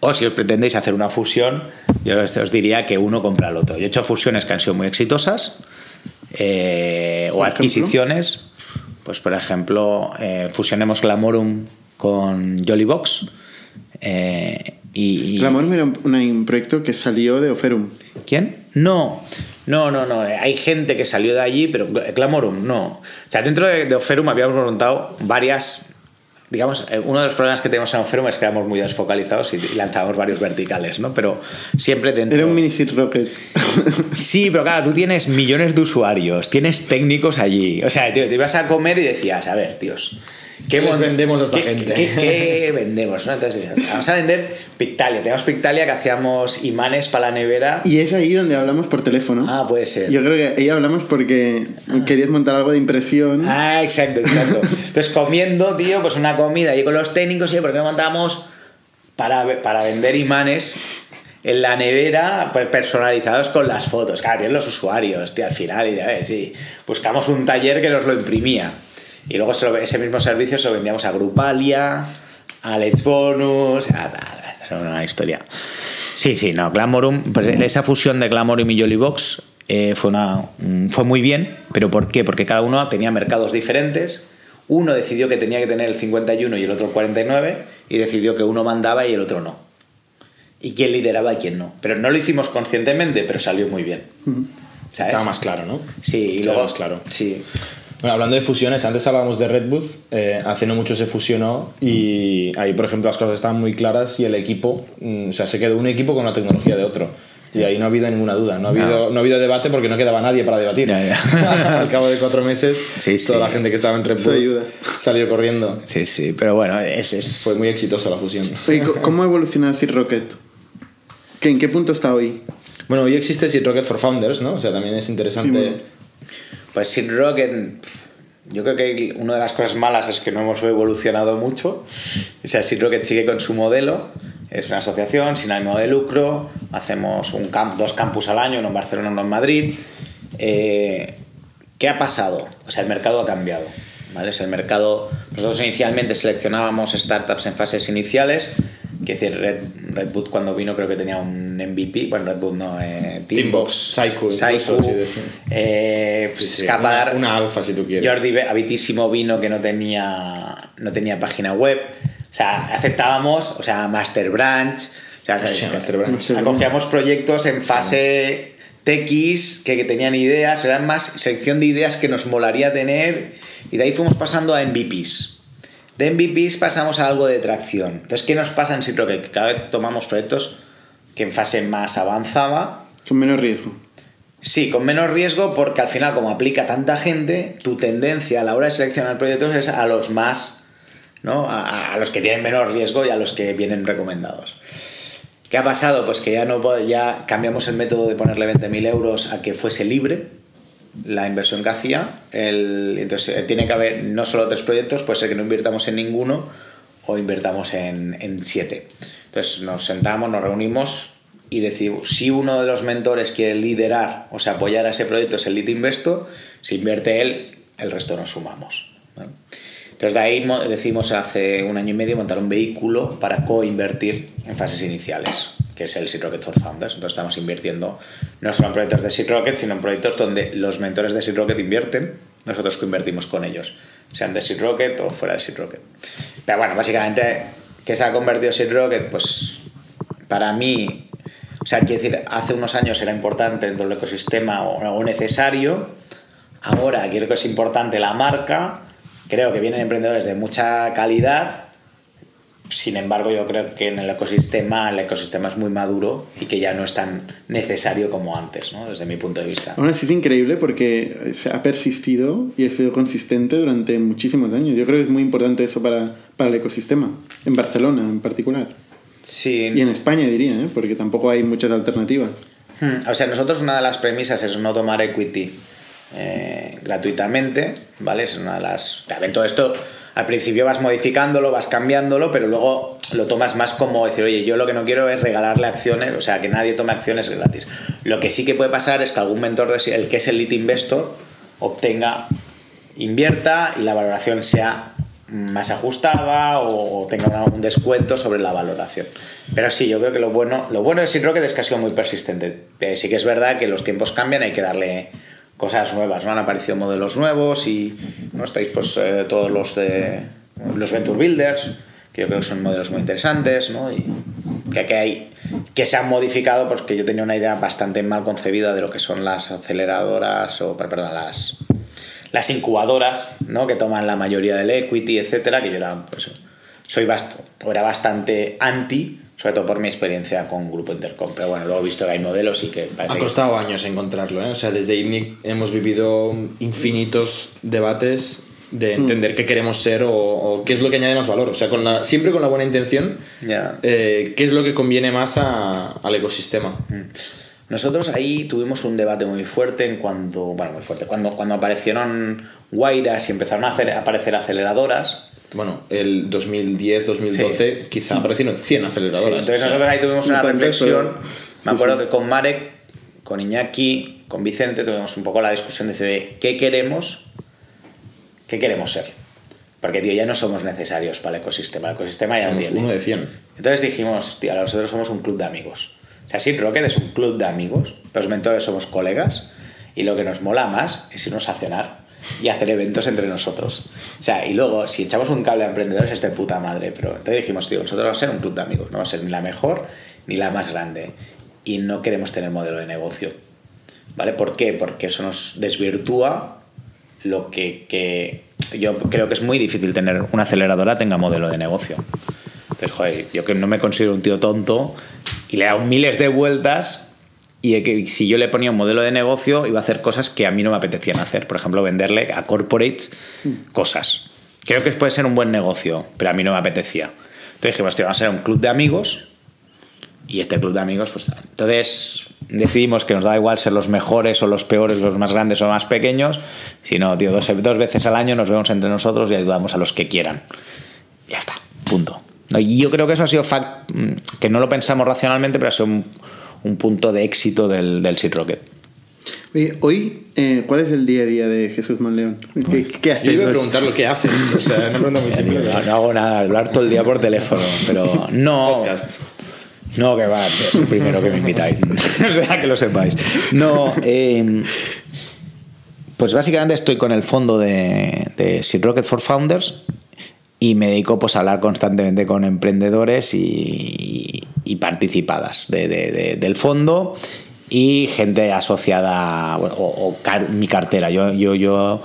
[0.00, 1.62] O si os pretendéis hacer una fusión,
[2.04, 3.78] yo os diría que uno compra al otro.
[3.78, 5.58] Yo he hecho fusiones que han sido muy exitosas,
[6.38, 8.50] eh, o adquisiciones.
[9.04, 11.66] Pues, por ejemplo, eh, fusionemos Glamorum
[11.96, 13.26] con Jollybox.
[14.00, 15.38] Eh, y, y...
[15.38, 17.90] Glamorum era un, un, proyecto que salió de Oferum.
[18.26, 18.64] ¿Quién?
[18.74, 19.22] No,
[19.66, 20.20] no, no, no.
[20.22, 22.84] Hay gente que salió de allí, pero Glamorum no.
[22.84, 25.92] O sea, dentro de, de Oferum habíamos montado varias
[26.52, 29.74] digamos, uno de los problemas que tenemos en Oferum es que éramos muy desfocalizados y
[29.74, 31.14] lanzábamos varios verticales, ¿no?
[31.14, 31.40] Pero
[31.78, 32.36] siempre dentro...
[32.36, 33.26] Era un mini rocket.
[34.14, 37.82] sí, pero claro, tú tienes millones de usuarios, tienes técnicos allí.
[37.82, 40.18] O sea, tío, te ibas a comer y decías, a ver, tíos...
[40.68, 41.94] ¿Qué, ¿Qué vendemos a esta ¿qué, gente?
[41.94, 43.26] ¿qué, qué, vendemos?
[43.26, 43.34] ¿no?
[43.34, 45.22] Entonces, vamos a vender Pictalia.
[45.22, 47.82] Tenemos Pictalia que hacíamos imanes para la nevera.
[47.84, 49.46] Y es ahí donde hablamos por teléfono.
[49.48, 50.10] Ah, puede ser.
[50.10, 52.04] Yo creo que ahí hablamos porque ah.
[52.06, 53.48] querías montar algo de impresión.
[53.48, 54.60] Ah, exacto, exacto.
[54.62, 58.46] Entonces, comiendo, tío, pues una comida y con los técnicos, ¿y por qué no montamos
[59.16, 60.76] para, para vender imanes
[61.44, 64.20] en la nevera pues, personalizados con las fotos?
[64.20, 66.52] Claro, tienen los usuarios, tío, al final, y, ver, sí,
[66.86, 68.72] buscamos un taller que nos lo imprimía.
[69.28, 72.06] Y luego ese mismo servicio se lo vendíamos a Grupalia,
[72.62, 74.10] a Let's Bonus, a
[74.70, 75.40] una historia.
[76.14, 80.42] Sí, sí, no, Glamorum, pues esa fusión de Glamorum y Jollybox eh, fue, una,
[80.90, 82.24] fue muy bien, pero ¿por qué?
[82.24, 84.24] Porque cada uno tenía mercados diferentes.
[84.68, 87.56] Uno decidió que tenía que tener el 51 y el otro el 49,
[87.88, 89.58] y decidió que uno mandaba y el otro no.
[90.60, 91.74] Y quién lideraba y quién no.
[91.80, 94.02] Pero no lo hicimos conscientemente, pero salió muy bien.
[94.26, 94.46] -huh.
[94.92, 95.80] Estaba más claro, ¿no?
[96.02, 97.00] Sí, y luego, más claro.
[97.08, 97.42] Sí.
[98.02, 102.50] Bueno, hablando de fusiones, antes hablábamos de Redbooth, eh, hace no mucho se fusionó y
[102.58, 105.60] ahí, por ejemplo, las cosas estaban muy claras y el equipo, mm, o sea, se
[105.60, 107.08] quedó un equipo con la tecnología de otro.
[107.54, 109.10] Y ahí no ha habido ninguna duda, no ha habido, no.
[109.10, 110.88] no ha habido debate porque no quedaba nadie para debatir.
[110.88, 111.80] Ya, ya.
[111.80, 113.26] Al cabo de cuatro meses, sí, sí.
[113.28, 114.64] toda la gente que estaba en Redbooth
[115.00, 115.80] salió corriendo.
[115.84, 117.42] Sí, sí, pero bueno, es, es...
[117.44, 118.50] fue muy exitosa la fusión.
[118.66, 120.24] Oye, ¿Cómo ha evolucionado Seed Rocket?
[121.42, 122.40] ¿En qué punto está hoy?
[122.88, 124.54] Bueno, hoy existe Seed Rocket for Founders, ¿no?
[124.54, 125.58] O sea, también es interesante.
[125.58, 125.92] Sí, bueno.
[126.72, 127.84] Pues Seed Rocket
[128.46, 131.84] yo creo que una de las cosas malas es que no hemos evolucionado mucho.
[132.44, 134.08] O sea, Seed Rocket sigue con su modelo.
[134.50, 136.50] Es una asociación sin ánimo de lucro.
[136.72, 139.74] Hacemos un camp, dos campus al año, uno en Barcelona, uno en Madrid.
[140.38, 141.14] Eh,
[141.78, 142.48] ¿Qué ha pasado?
[142.66, 143.64] O sea, el mercado ha cambiado.
[144.14, 144.30] ¿vale?
[144.30, 145.10] Es el mercado.
[145.30, 148.54] Nosotros inicialmente seleccionábamos startups en fases iniciales.
[149.04, 149.62] Que decir, Red,
[149.94, 152.06] Redboot cuando vino creo que tenía un MVP.
[152.08, 154.76] Bueno, Redboot no, eh, Teambox, Psycho, Psycho
[155.50, 157.16] eh, pues sí, sí, Escapadar.
[157.16, 158.08] Una, una, alfa si tú quieres.
[158.08, 161.78] Jordi Habitísimo vino que no tenía, no tenía página web.
[162.30, 164.80] O sea, aceptábamos, o sea, Master Branch.
[164.80, 166.30] O sea, sí, Master Branch.
[166.32, 168.52] acogíamos proyectos en fase
[168.84, 173.34] TX que, que tenían ideas, eran más sección de ideas que nos molaría tener
[173.70, 175.31] y de ahí fuimos pasando a MVPs.
[175.98, 178.00] De MVPs pasamos a algo de tracción.
[178.02, 179.06] Entonces, ¿qué nos pasa en Sitro?
[179.06, 180.56] Que cada vez tomamos proyectos
[181.14, 182.84] que en fase más avanzada.
[183.06, 183.74] Con menos riesgo.
[184.40, 188.56] Sí, con menos riesgo porque al final, como aplica tanta gente, tu tendencia a la
[188.56, 190.64] hora de seleccionar proyectos es a los más,
[191.22, 191.48] ¿no?
[191.48, 194.56] A, a los que tienen menos riesgo y a los que vienen recomendados.
[195.48, 196.06] ¿Qué ha pasado?
[196.06, 199.84] Pues que ya, no, ya cambiamos el método de ponerle 20.000 euros a que fuese
[199.84, 200.41] libre
[201.04, 202.20] la inversión que hacía.
[202.32, 205.96] Entonces eh, tiene que haber no solo tres proyectos, puede ser que no invirtamos en
[205.96, 206.46] ninguno
[207.06, 208.88] o invirtamos en, siete.
[209.26, 211.10] Entonces nos sentamos, nos reunimos
[211.50, 215.36] y decidimos si uno de los mentores quiere liderar, o sea, apoyar a ese proyecto,
[215.36, 216.28] es el lead investo,
[216.60, 218.90] si invierte él, el resto nos sumamos.
[219.90, 224.30] Entonces de ahí mo- decidimos hace un año y medio montar un vehículo para co-invertir
[224.46, 226.94] en fases iniciales, que es el Seed Rocket for Founders.
[226.94, 227.98] Entonces estamos invirtiendo
[228.42, 231.36] no solo en proyectos de Seed Rocket, sino en proyectos donde los mentores de Seed
[231.36, 233.72] Rocket invierten, nosotros co-invertimos con ellos,
[234.12, 235.80] sean de Seed Rocket o fuera de Seed Rocket.
[236.44, 237.44] Pero bueno, básicamente,
[237.84, 239.10] ¿qué se ha convertido Seed Rocket?
[239.10, 239.60] Pues
[240.26, 241.08] para mí,
[241.60, 245.90] o sea, quiero decir, hace unos años era importante dentro del ecosistema o, necesario,
[246.62, 248.80] ahora creo que es importante la marca,
[249.28, 251.61] creo que vienen emprendedores de mucha calidad,
[252.72, 256.58] sin embargo yo creo que en el ecosistema el ecosistema es muy maduro y que
[256.58, 258.88] ya no es tan necesario como antes, ¿no?
[258.88, 259.74] desde mi punto de vista.
[259.76, 264.76] Aún así es increíble porque se ha persistido y ha sido consistente durante muchísimos años.
[264.76, 267.10] Yo creo que es muy importante eso para, para el ecosistema,
[267.44, 268.68] en Barcelona en particular.
[269.22, 270.68] Sí, Y en España diría, ¿eh?
[270.74, 272.30] porque tampoco hay muchas alternativas.
[272.80, 275.52] Hmm, O sea, nosotros una de las premisas es no tomar equity
[276.16, 278.24] eh, gratuitamente, ¿vale?
[278.24, 279.04] Es una de las...
[279.06, 279.74] También todo esto,
[280.14, 284.56] al principio vas modificándolo, vas cambiándolo, pero luego lo tomas más como decir, oye, yo
[284.56, 287.66] lo que no quiero es regalarle acciones, o sea, que nadie tome acciones gratis.
[288.04, 290.50] Lo que sí que puede pasar es que algún mentor, el que es el lead
[290.50, 291.14] investor,
[291.58, 292.26] obtenga,
[292.96, 294.92] invierta y la valoración sea
[295.28, 299.06] más ajustada o tenga un descuento sobre la valoración.
[299.54, 301.78] Pero sí, yo creo que lo bueno, lo bueno de Rocket es que ha sido
[301.78, 302.64] muy persistente.
[302.80, 305.10] Eh, sí que es verdad que los tiempos cambian, hay que darle
[305.62, 306.32] cosas nuevas, ¿no?
[306.32, 307.96] Han aparecido modelos nuevos y
[308.32, 310.22] no estáis pues eh, todos los de
[310.74, 311.70] los Venture Builders,
[312.12, 313.92] que yo creo que son modelos muy interesantes, ¿no?
[313.92, 314.04] Y
[314.72, 315.30] que, que hay
[315.72, 318.98] que se han modificado porque yo tenía una idea bastante mal concebida de lo que
[318.98, 321.58] son las aceleradoras o perdón, las
[322.32, 323.68] las incubadoras, ¿no?
[323.68, 326.28] Que toman la mayoría del equity, etcétera, que yo era, pues,
[326.88, 327.34] soy bast
[327.64, 331.32] era bastante anti, sobre todo por mi experiencia con Grupo Intercom.
[331.34, 334.40] Pero bueno, luego he visto que hay modelos y que Ha que- costado años encontrarlo,
[334.40, 334.50] ¿eh?
[334.52, 340.64] O sea, desde IBNIC hemos vivido infinitos debates de entender qué queremos ser o, o
[340.64, 341.50] qué es lo que añade más valor.
[341.50, 343.78] O sea, con la, siempre con la buena intención, Ya.
[343.82, 346.74] eh, qué es lo que conviene más a- al ecosistema.
[347.68, 352.48] Nosotros ahí tuvimos un debate muy fuerte en cuanto, bueno, muy fuerte, cuando, cuando aparecieron
[352.70, 355.24] Guairas y empezaron a, hacer, a aparecer aceleradoras.
[355.54, 359.28] Bueno, el 2010, 2012, quizá aparecieron 100 Sí, aceleradoras.
[359.30, 361.12] entonces O sea, nosotros ahí tuvimos una reflexión.
[361.64, 362.04] Me sí, acuerdo sí.
[362.04, 362.70] que con Marek,
[363.22, 367.24] con Iñaki, con Vicente tuvimos un poco la discusión de decir, ¿qué queremos?
[368.46, 369.06] ¿Qué queremos ser?
[369.80, 371.88] Porque, tío, ya no somos necesarios para el ecosistema.
[371.90, 372.80] El ecosistema ya somos tiene.
[372.80, 373.28] uno de 100.
[373.56, 375.90] Entonces dijimos, tío, ahora nosotros somos un club de amigos.
[376.24, 377.94] O sea, sí, Rocket es un club de amigos.
[378.14, 379.50] Los mentores somos colegas.
[379.94, 381.98] Y lo que nos mola más es irnos a cenar
[382.42, 383.84] y hacer eventos entre nosotros.
[384.20, 386.92] O sea, y luego, si echamos un cable a emprendedores es de puta madre.
[386.92, 388.90] Pero entonces dijimos, tío, nosotros vamos a ser un club de amigos.
[388.90, 389.86] No vamos a ser ni la mejor
[390.26, 391.10] ni la más grande.
[391.64, 393.32] Y no queremos tener modelo de negocio.
[394.16, 394.32] ¿Vale?
[394.32, 394.72] ¿Por qué?
[394.72, 396.58] Porque eso nos desvirtúa
[397.24, 398.42] lo que, que
[398.78, 401.96] yo creo que es muy difícil tener una aceleradora tenga modelo de negocio.
[402.70, 404.94] Entonces, joder, yo que no me considero un tío tonto
[405.48, 407.11] y le he dado miles de vueltas
[407.62, 410.46] y que si yo le ponía un modelo de negocio iba a hacer cosas que
[410.46, 411.46] a mí no me apetecían hacer.
[411.46, 413.10] Por ejemplo, venderle a corporates
[413.70, 414.30] cosas.
[414.64, 417.06] Creo que puede ser un buen negocio, pero a mí no me apetecía.
[417.54, 419.28] Entonces dijimos, tío, vamos a ser un club de amigos
[420.26, 421.26] y este club de amigos, pues.
[421.50, 425.62] Entonces decidimos que nos da igual ser los mejores o los peores, los más grandes
[425.62, 426.40] o más pequeños,
[426.82, 429.92] sino, tío, dos, dos veces al año nos vemos entre nosotros y ayudamos a los
[429.92, 430.42] que quieran.
[431.28, 431.54] Ya está,
[431.84, 432.20] punto.
[432.58, 435.68] Y yo creo que eso ha sido fact, mm, que no lo pensamos racionalmente, pero
[435.68, 436.04] ha sido un,
[436.64, 438.60] un punto de éxito del, del Seed Rocket.
[439.54, 442.38] Oye, hoy, eh, ¿cuál es el día a día de Jesús Monleón?
[442.70, 443.24] ¿Qué, qué haces?
[443.24, 444.32] Yo iba a preguntar lo que haces.
[444.56, 445.60] O sea, pregunta muy simple.
[445.60, 448.78] No, no hago nada, hablar todo el día por teléfono, pero no.
[448.78, 449.20] Podcast.
[449.98, 451.76] No, que va, es el primero que me invitáis.
[452.26, 453.14] o sea, que lo sepáis.
[453.52, 454.62] No, eh,
[456.16, 459.82] pues básicamente estoy con el fondo de, de Seed Rocket for Founders
[460.62, 466.36] y me dedico pues, a hablar constantemente con emprendedores y, y participadas de- de- de-
[466.36, 467.14] del fondo
[467.68, 471.10] y gente asociada bueno, o, o car- mi cartera.
[471.10, 472.00] Yo, yo, yo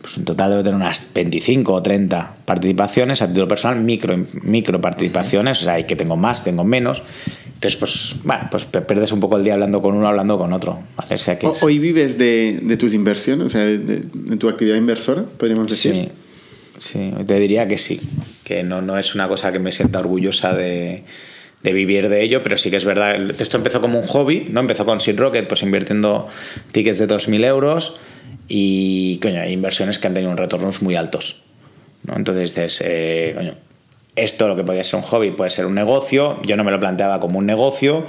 [0.00, 4.80] pues en total debo tener unas 25 o 30 participaciones a título personal, micro, micro
[4.80, 7.02] participaciones, o sea, hay que tengo más, tengo menos.
[7.46, 10.78] Entonces, pues, bueno, pues pierdes un poco el día hablando con uno, hablando con otro.
[10.96, 11.46] Hacerse aquí.
[11.60, 15.92] ¿Hoy vives de, de, tus inversiones, o sea, de, de, tu actividad inversora, podríamos decir?
[15.92, 16.08] Sí,
[16.80, 18.00] sí, te diría que sí,
[18.44, 21.04] que no, no es una cosa que me sienta orgullosa de,
[21.62, 24.60] de vivir de ello, pero sí que es verdad, esto empezó como un hobby, ¿no?
[24.60, 26.28] Empezó con Seed Rocket, pues invirtiendo
[26.72, 27.96] tickets de 2.000 euros
[28.48, 31.42] y, coño, hay inversiones que han tenido retornos muy altos,
[32.04, 32.16] ¿no?
[32.16, 33.54] Entonces dices, eh, coño,
[34.16, 36.80] esto lo que podía ser un hobby puede ser un negocio, yo no me lo
[36.80, 38.06] planteaba como un negocio,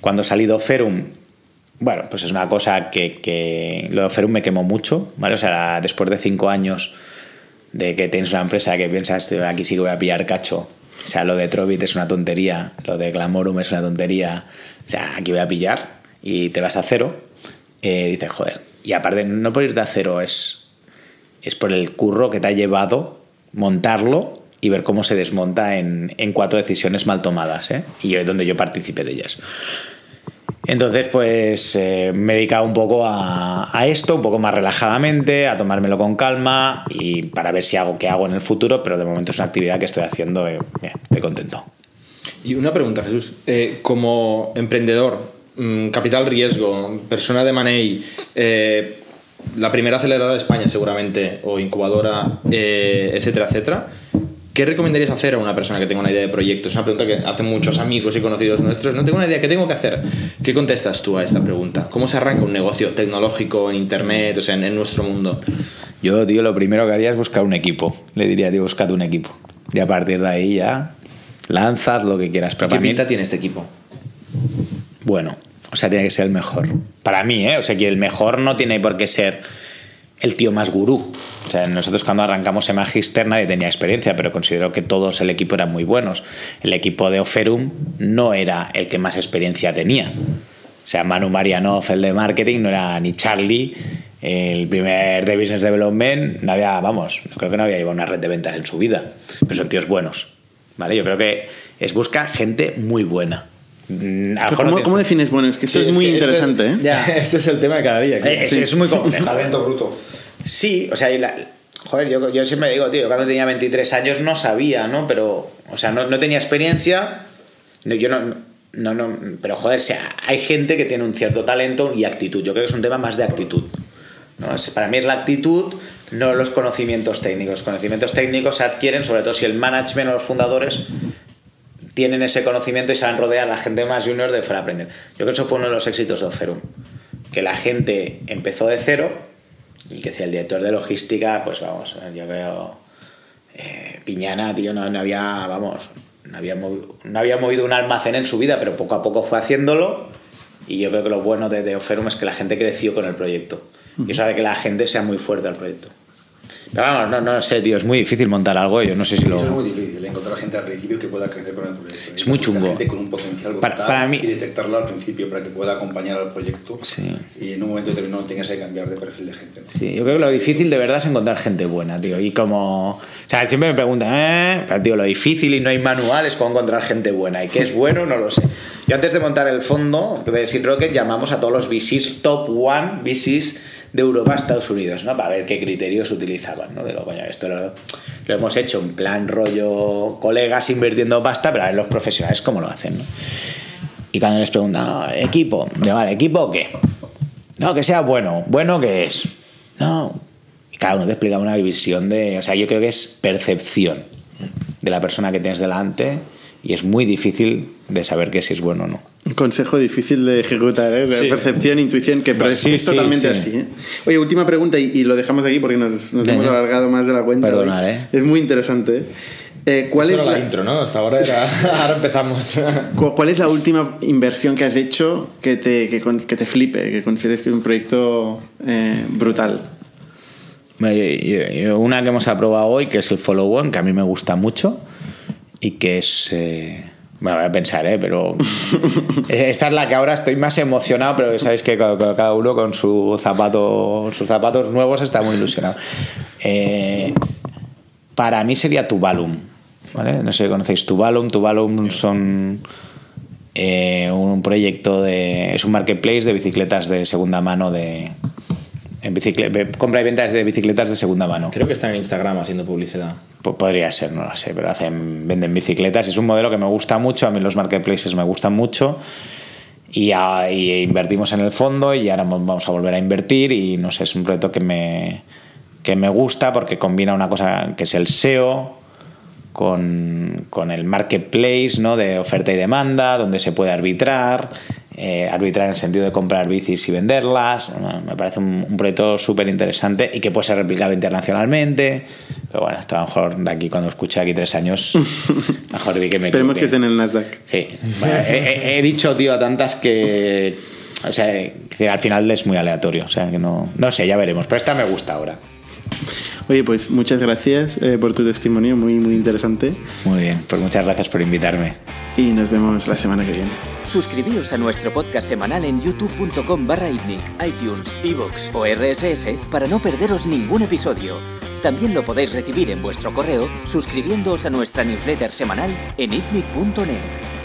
[0.00, 1.04] cuando ha salido Ferum,
[1.78, 5.34] bueno, pues es una cosa que, que lo de Ferum me quemó mucho, ¿vale?
[5.34, 6.94] O sea, después de cinco años
[7.76, 10.68] de que tienes una empresa que piensas, aquí sí que voy a pillar cacho,
[11.04, 14.44] o sea, lo de Trovit es una tontería, lo de Glamorum es una tontería.
[14.84, 17.16] O sea, aquí voy a pillar y te vas a cero.
[17.82, 18.60] Eh, dices, joder.
[18.82, 20.64] Y aparte, no por irte a cero, es,
[21.42, 23.20] es por el curro que te ha llevado
[23.52, 27.70] montarlo y ver cómo se desmonta en, en cuatro decisiones mal tomadas.
[27.70, 27.84] ¿eh?
[28.02, 29.38] Y es donde yo participé de ellas.
[30.66, 35.56] Entonces, pues eh, me he dedicado un poco a, esto, un poco más relajadamente, a
[35.56, 39.04] tomármelo con calma y para ver si hago qué hago en el futuro, pero de
[39.04, 41.64] momento es una actividad que estoy haciendo, eh, estoy contento.
[42.42, 43.32] Y una pregunta, Jesús.
[43.46, 48.04] Eh, como emprendedor, mmm, capital riesgo, persona de Manei,
[48.34, 49.02] eh,
[49.56, 53.88] la primera aceleradora de España seguramente, o incubadora, etcétera, etcétera.
[54.56, 56.70] ¿Qué recomendarías hacer a una persona que tenga una idea de proyecto?
[56.70, 58.94] Es una pregunta que hacen muchos amigos y conocidos nuestros.
[58.94, 60.00] No tengo una idea, ¿qué tengo que hacer?
[60.42, 61.88] ¿Qué contestas tú a esta pregunta?
[61.90, 65.42] ¿Cómo se arranca un negocio tecnológico en Internet, o sea, en, en nuestro mundo?
[66.02, 67.94] Yo, tío, lo primero que haría es buscar un equipo.
[68.14, 69.28] Le diría, tío, buscad un equipo.
[69.74, 70.94] Y a partir de ahí ya
[71.48, 72.54] lanzad lo que quieras.
[72.54, 73.66] Pero ¿Qué pinta mí, tiene este equipo?
[75.04, 75.36] Bueno,
[75.70, 76.66] o sea, tiene que ser el mejor.
[77.02, 77.58] Para mí, ¿eh?
[77.58, 79.42] O sea, que el mejor no tiene por qué ser
[80.20, 81.12] el tío más gurú.
[81.46, 85.30] O sea, nosotros cuando arrancamos en Magister nadie tenía experiencia, pero considero que todos el
[85.30, 86.22] equipo eran muy buenos.
[86.62, 90.12] El equipo de Oferum no era el que más experiencia tenía.
[90.84, 93.74] O sea, Manu Marianov, el de marketing, no era ni Charlie,
[94.22, 98.18] el primer de Business Development, no había, vamos, creo que no había llevado una red
[98.18, 100.28] de ventas en su vida, pero son tíos buenos.
[100.76, 100.94] ¿Vale?
[100.96, 101.48] Yo creo que
[101.80, 103.46] es buscar gente muy buena.
[103.88, 105.48] ¿Cómo, no ¿Cómo, defines bueno?
[105.48, 106.66] Es que eso sí, es, es, muy que interesante.
[106.66, 106.82] Este, ¿eh?
[106.82, 107.06] ya.
[107.16, 108.20] este es el tema de cada día.
[108.20, 108.40] Claro.
[108.40, 108.60] Es, sí.
[108.60, 109.24] es, muy complejo.
[109.24, 109.96] Talento bruto.
[110.44, 111.34] Sí, o sea, la,
[111.86, 115.06] joder, yo, yo, siempre digo, tío, cuando tenía 23 años no sabía, ¿no?
[115.06, 117.26] Pero, o sea, no, no tenía experiencia.
[117.84, 118.34] No, yo no,
[118.72, 122.42] no, no, pero joder, o sea, hay gente que tiene un cierto talento y actitud.
[122.42, 123.62] Yo creo que es un tema más de actitud.
[124.38, 124.48] ¿no?
[124.74, 125.74] Para mí es la actitud,
[126.10, 127.52] no los conocimientos técnicos.
[127.52, 130.80] Los conocimientos técnicos se adquieren, sobre todo si el management o los fundadores
[131.96, 134.88] tienen ese conocimiento y saben rodear a la gente más junior de fuera a aprender.
[134.88, 136.60] Yo creo que eso fue uno de los éxitos de Oferum.
[137.32, 139.10] Que la gente empezó de cero
[139.88, 142.78] y que si el director de logística, pues vamos, yo veo
[143.54, 145.88] eh, Piñana, tío, no, no, había, vamos,
[146.24, 149.22] no había, movido, no había movido un almacén en su vida, pero poco a poco
[149.22, 150.08] fue haciéndolo
[150.68, 153.06] y yo creo que lo bueno de, de Oferum es que la gente creció con
[153.06, 153.62] el proyecto
[154.06, 155.88] y eso hace que la gente sea muy fuerte al proyecto.
[156.72, 158.82] Vamos, no, no sé, tío, es muy difícil montar algo.
[158.82, 159.42] Yo no sé si lo.
[159.42, 162.14] Es muy difícil, encontrar gente al principio que pueda crecer con el proyecto.
[162.14, 162.66] Es muy chungo.
[162.68, 164.20] Gente con un potencial para, para mí...
[164.22, 167.16] y detectarlo al principio para que pueda acompañar al proyecto sí.
[167.40, 169.60] y en un momento determinado tengas que cambiar de perfil de gente.
[169.60, 169.66] ¿no?
[169.70, 172.20] Sí, yo creo que lo difícil de verdad es encontrar gente buena, tío.
[172.20, 172.90] Y como.
[172.90, 174.64] O sea, siempre me preguntan, ¿eh?
[174.66, 177.44] Pero, tío, lo difícil y no hay manual es cómo encontrar gente buena.
[177.44, 178.06] ¿Y qué es bueno?
[178.06, 178.42] No lo sé.
[178.86, 182.48] Yo antes de montar el fondo de Seed Rocket llamamos a todos los VCs, top
[182.48, 183.56] one VCs
[183.96, 185.16] de Europa a Estados Unidos, ¿no?
[185.16, 186.84] Para ver qué criterios utilizaban, ¿no?
[186.84, 187.72] Digo, coño, esto lo,
[188.28, 192.68] hemos hecho en plan rollo colegas invirtiendo pasta, pero a ver los profesionales cómo lo
[192.68, 193.04] hacen, ¿no?
[194.12, 196.68] Y cuando les preguntan, no, equipo, de vale, ¿equipo qué?
[197.58, 198.44] No, que sea bueno.
[198.46, 199.24] ¿Bueno qué es?
[199.78, 200.20] No.
[200.70, 202.38] Y cada uno te explica una visión de.
[202.38, 204.04] O sea, yo creo que es percepción
[204.80, 206.18] de la persona que tienes delante
[206.66, 209.00] y es muy difícil de saber que si es bueno o no.
[209.24, 211.08] Un consejo difícil de ejecutar, ¿eh?
[211.12, 211.28] Sí.
[211.28, 213.40] percepción, intuición, que pero sí, es sí, totalmente sí.
[213.40, 213.56] así.
[213.56, 213.64] ¿eh?
[214.06, 217.12] Oye, última pregunta y, y, lo dejamos aquí porque nos, nos hemos alargado más de
[217.12, 217.46] la cuenta.
[217.46, 218.08] Perdona, ¿eh?
[218.12, 219.04] Es muy interesante.
[219.64, 220.44] Eh, ¿cuál Eso es era la...
[220.44, 220.80] intro, ¿no?
[220.80, 221.48] Hasta ahora, era...
[221.82, 222.58] ahora empezamos.
[223.14, 227.02] ¿Cuál es la última inversión que has hecho que te, que, que te flipe, que
[227.04, 229.60] consideres que es un proyecto eh, brutal?
[230.80, 234.34] Una que hemos aprobado hoy, que es el Follow One, que a mí me gusta
[234.34, 234.80] mucho
[235.60, 236.32] y que es...
[236.32, 236.84] Eh
[237.20, 237.98] bueno, voy a pensar, ¿eh?
[237.98, 238.36] pero
[239.28, 243.18] esta es la que ahora estoy más emocionado, pero sabéis que cada uno con su
[243.22, 245.76] zapato, sus zapatos nuevos está muy ilusionado.
[246.44, 247.14] Eh,
[248.14, 249.34] para mí sería Tuvalum,
[249.94, 250.22] ¿vale?
[250.22, 251.28] No sé si conocéis Tuvalum.
[251.28, 252.60] Tuvalum son
[253.54, 255.54] eh, un proyecto de...
[255.54, 258.12] es un marketplace de bicicletas de segunda mano de,
[259.06, 261.50] en compra y ventas de bicicletas de segunda mano.
[261.52, 263.14] Creo que están en Instagram haciendo publicidad.
[263.42, 266.08] Po- Podría ser, no lo sé, pero hacen, venden bicicletas.
[266.08, 268.98] Es un modelo que me gusta mucho, a mí los marketplaces me gustan mucho.
[269.90, 273.52] Y, a- y invertimos en el fondo y ahora mo- vamos a volver a invertir
[273.52, 275.22] y no sé, es un proyecto que me,
[275.82, 278.74] que me gusta porque combina una cosa que es el SEO
[279.52, 281.96] con, con el marketplace ¿no?
[281.96, 284.50] de oferta y demanda, donde se puede arbitrar,
[284.96, 287.70] eh, arbitrar en el sentido de comprar bicis y venderlas.
[287.78, 292.02] Bueno, me parece un, un proyecto súper interesante y que puede ser replicable internacionalmente.
[292.50, 294.96] Pero bueno, esto a lo mejor de aquí, cuando escuche aquí tres años,
[295.72, 297.26] mejor di que me Esperemos que esté en el Nasdaq.
[297.44, 297.66] Sí.
[298.00, 300.56] Bueno, he, he- he dicho, tío, a tantas que.
[301.06, 301.26] O sea,
[301.76, 303.04] que al final es muy aleatorio.
[303.04, 303.68] O sea, que no.
[303.76, 304.46] No sé, ya veremos.
[304.46, 305.38] Pero esta me gusta ahora.
[306.48, 309.74] Oye, pues muchas gracias eh, por tu testimonio, muy, muy interesante.
[310.04, 310.44] Muy bien.
[310.48, 311.74] Pues muchas gracias por invitarme.
[312.16, 313.50] Y nos vemos la semana que viene.
[313.84, 320.26] Suscribíos a nuestro podcast semanal en youtube.com barra iTunes, iVoox o RSS para no perderos
[320.26, 321.16] ningún episodio.
[321.62, 327.35] También lo podéis recibir en vuestro correo suscribiéndoos a nuestra newsletter semanal en itnic.net.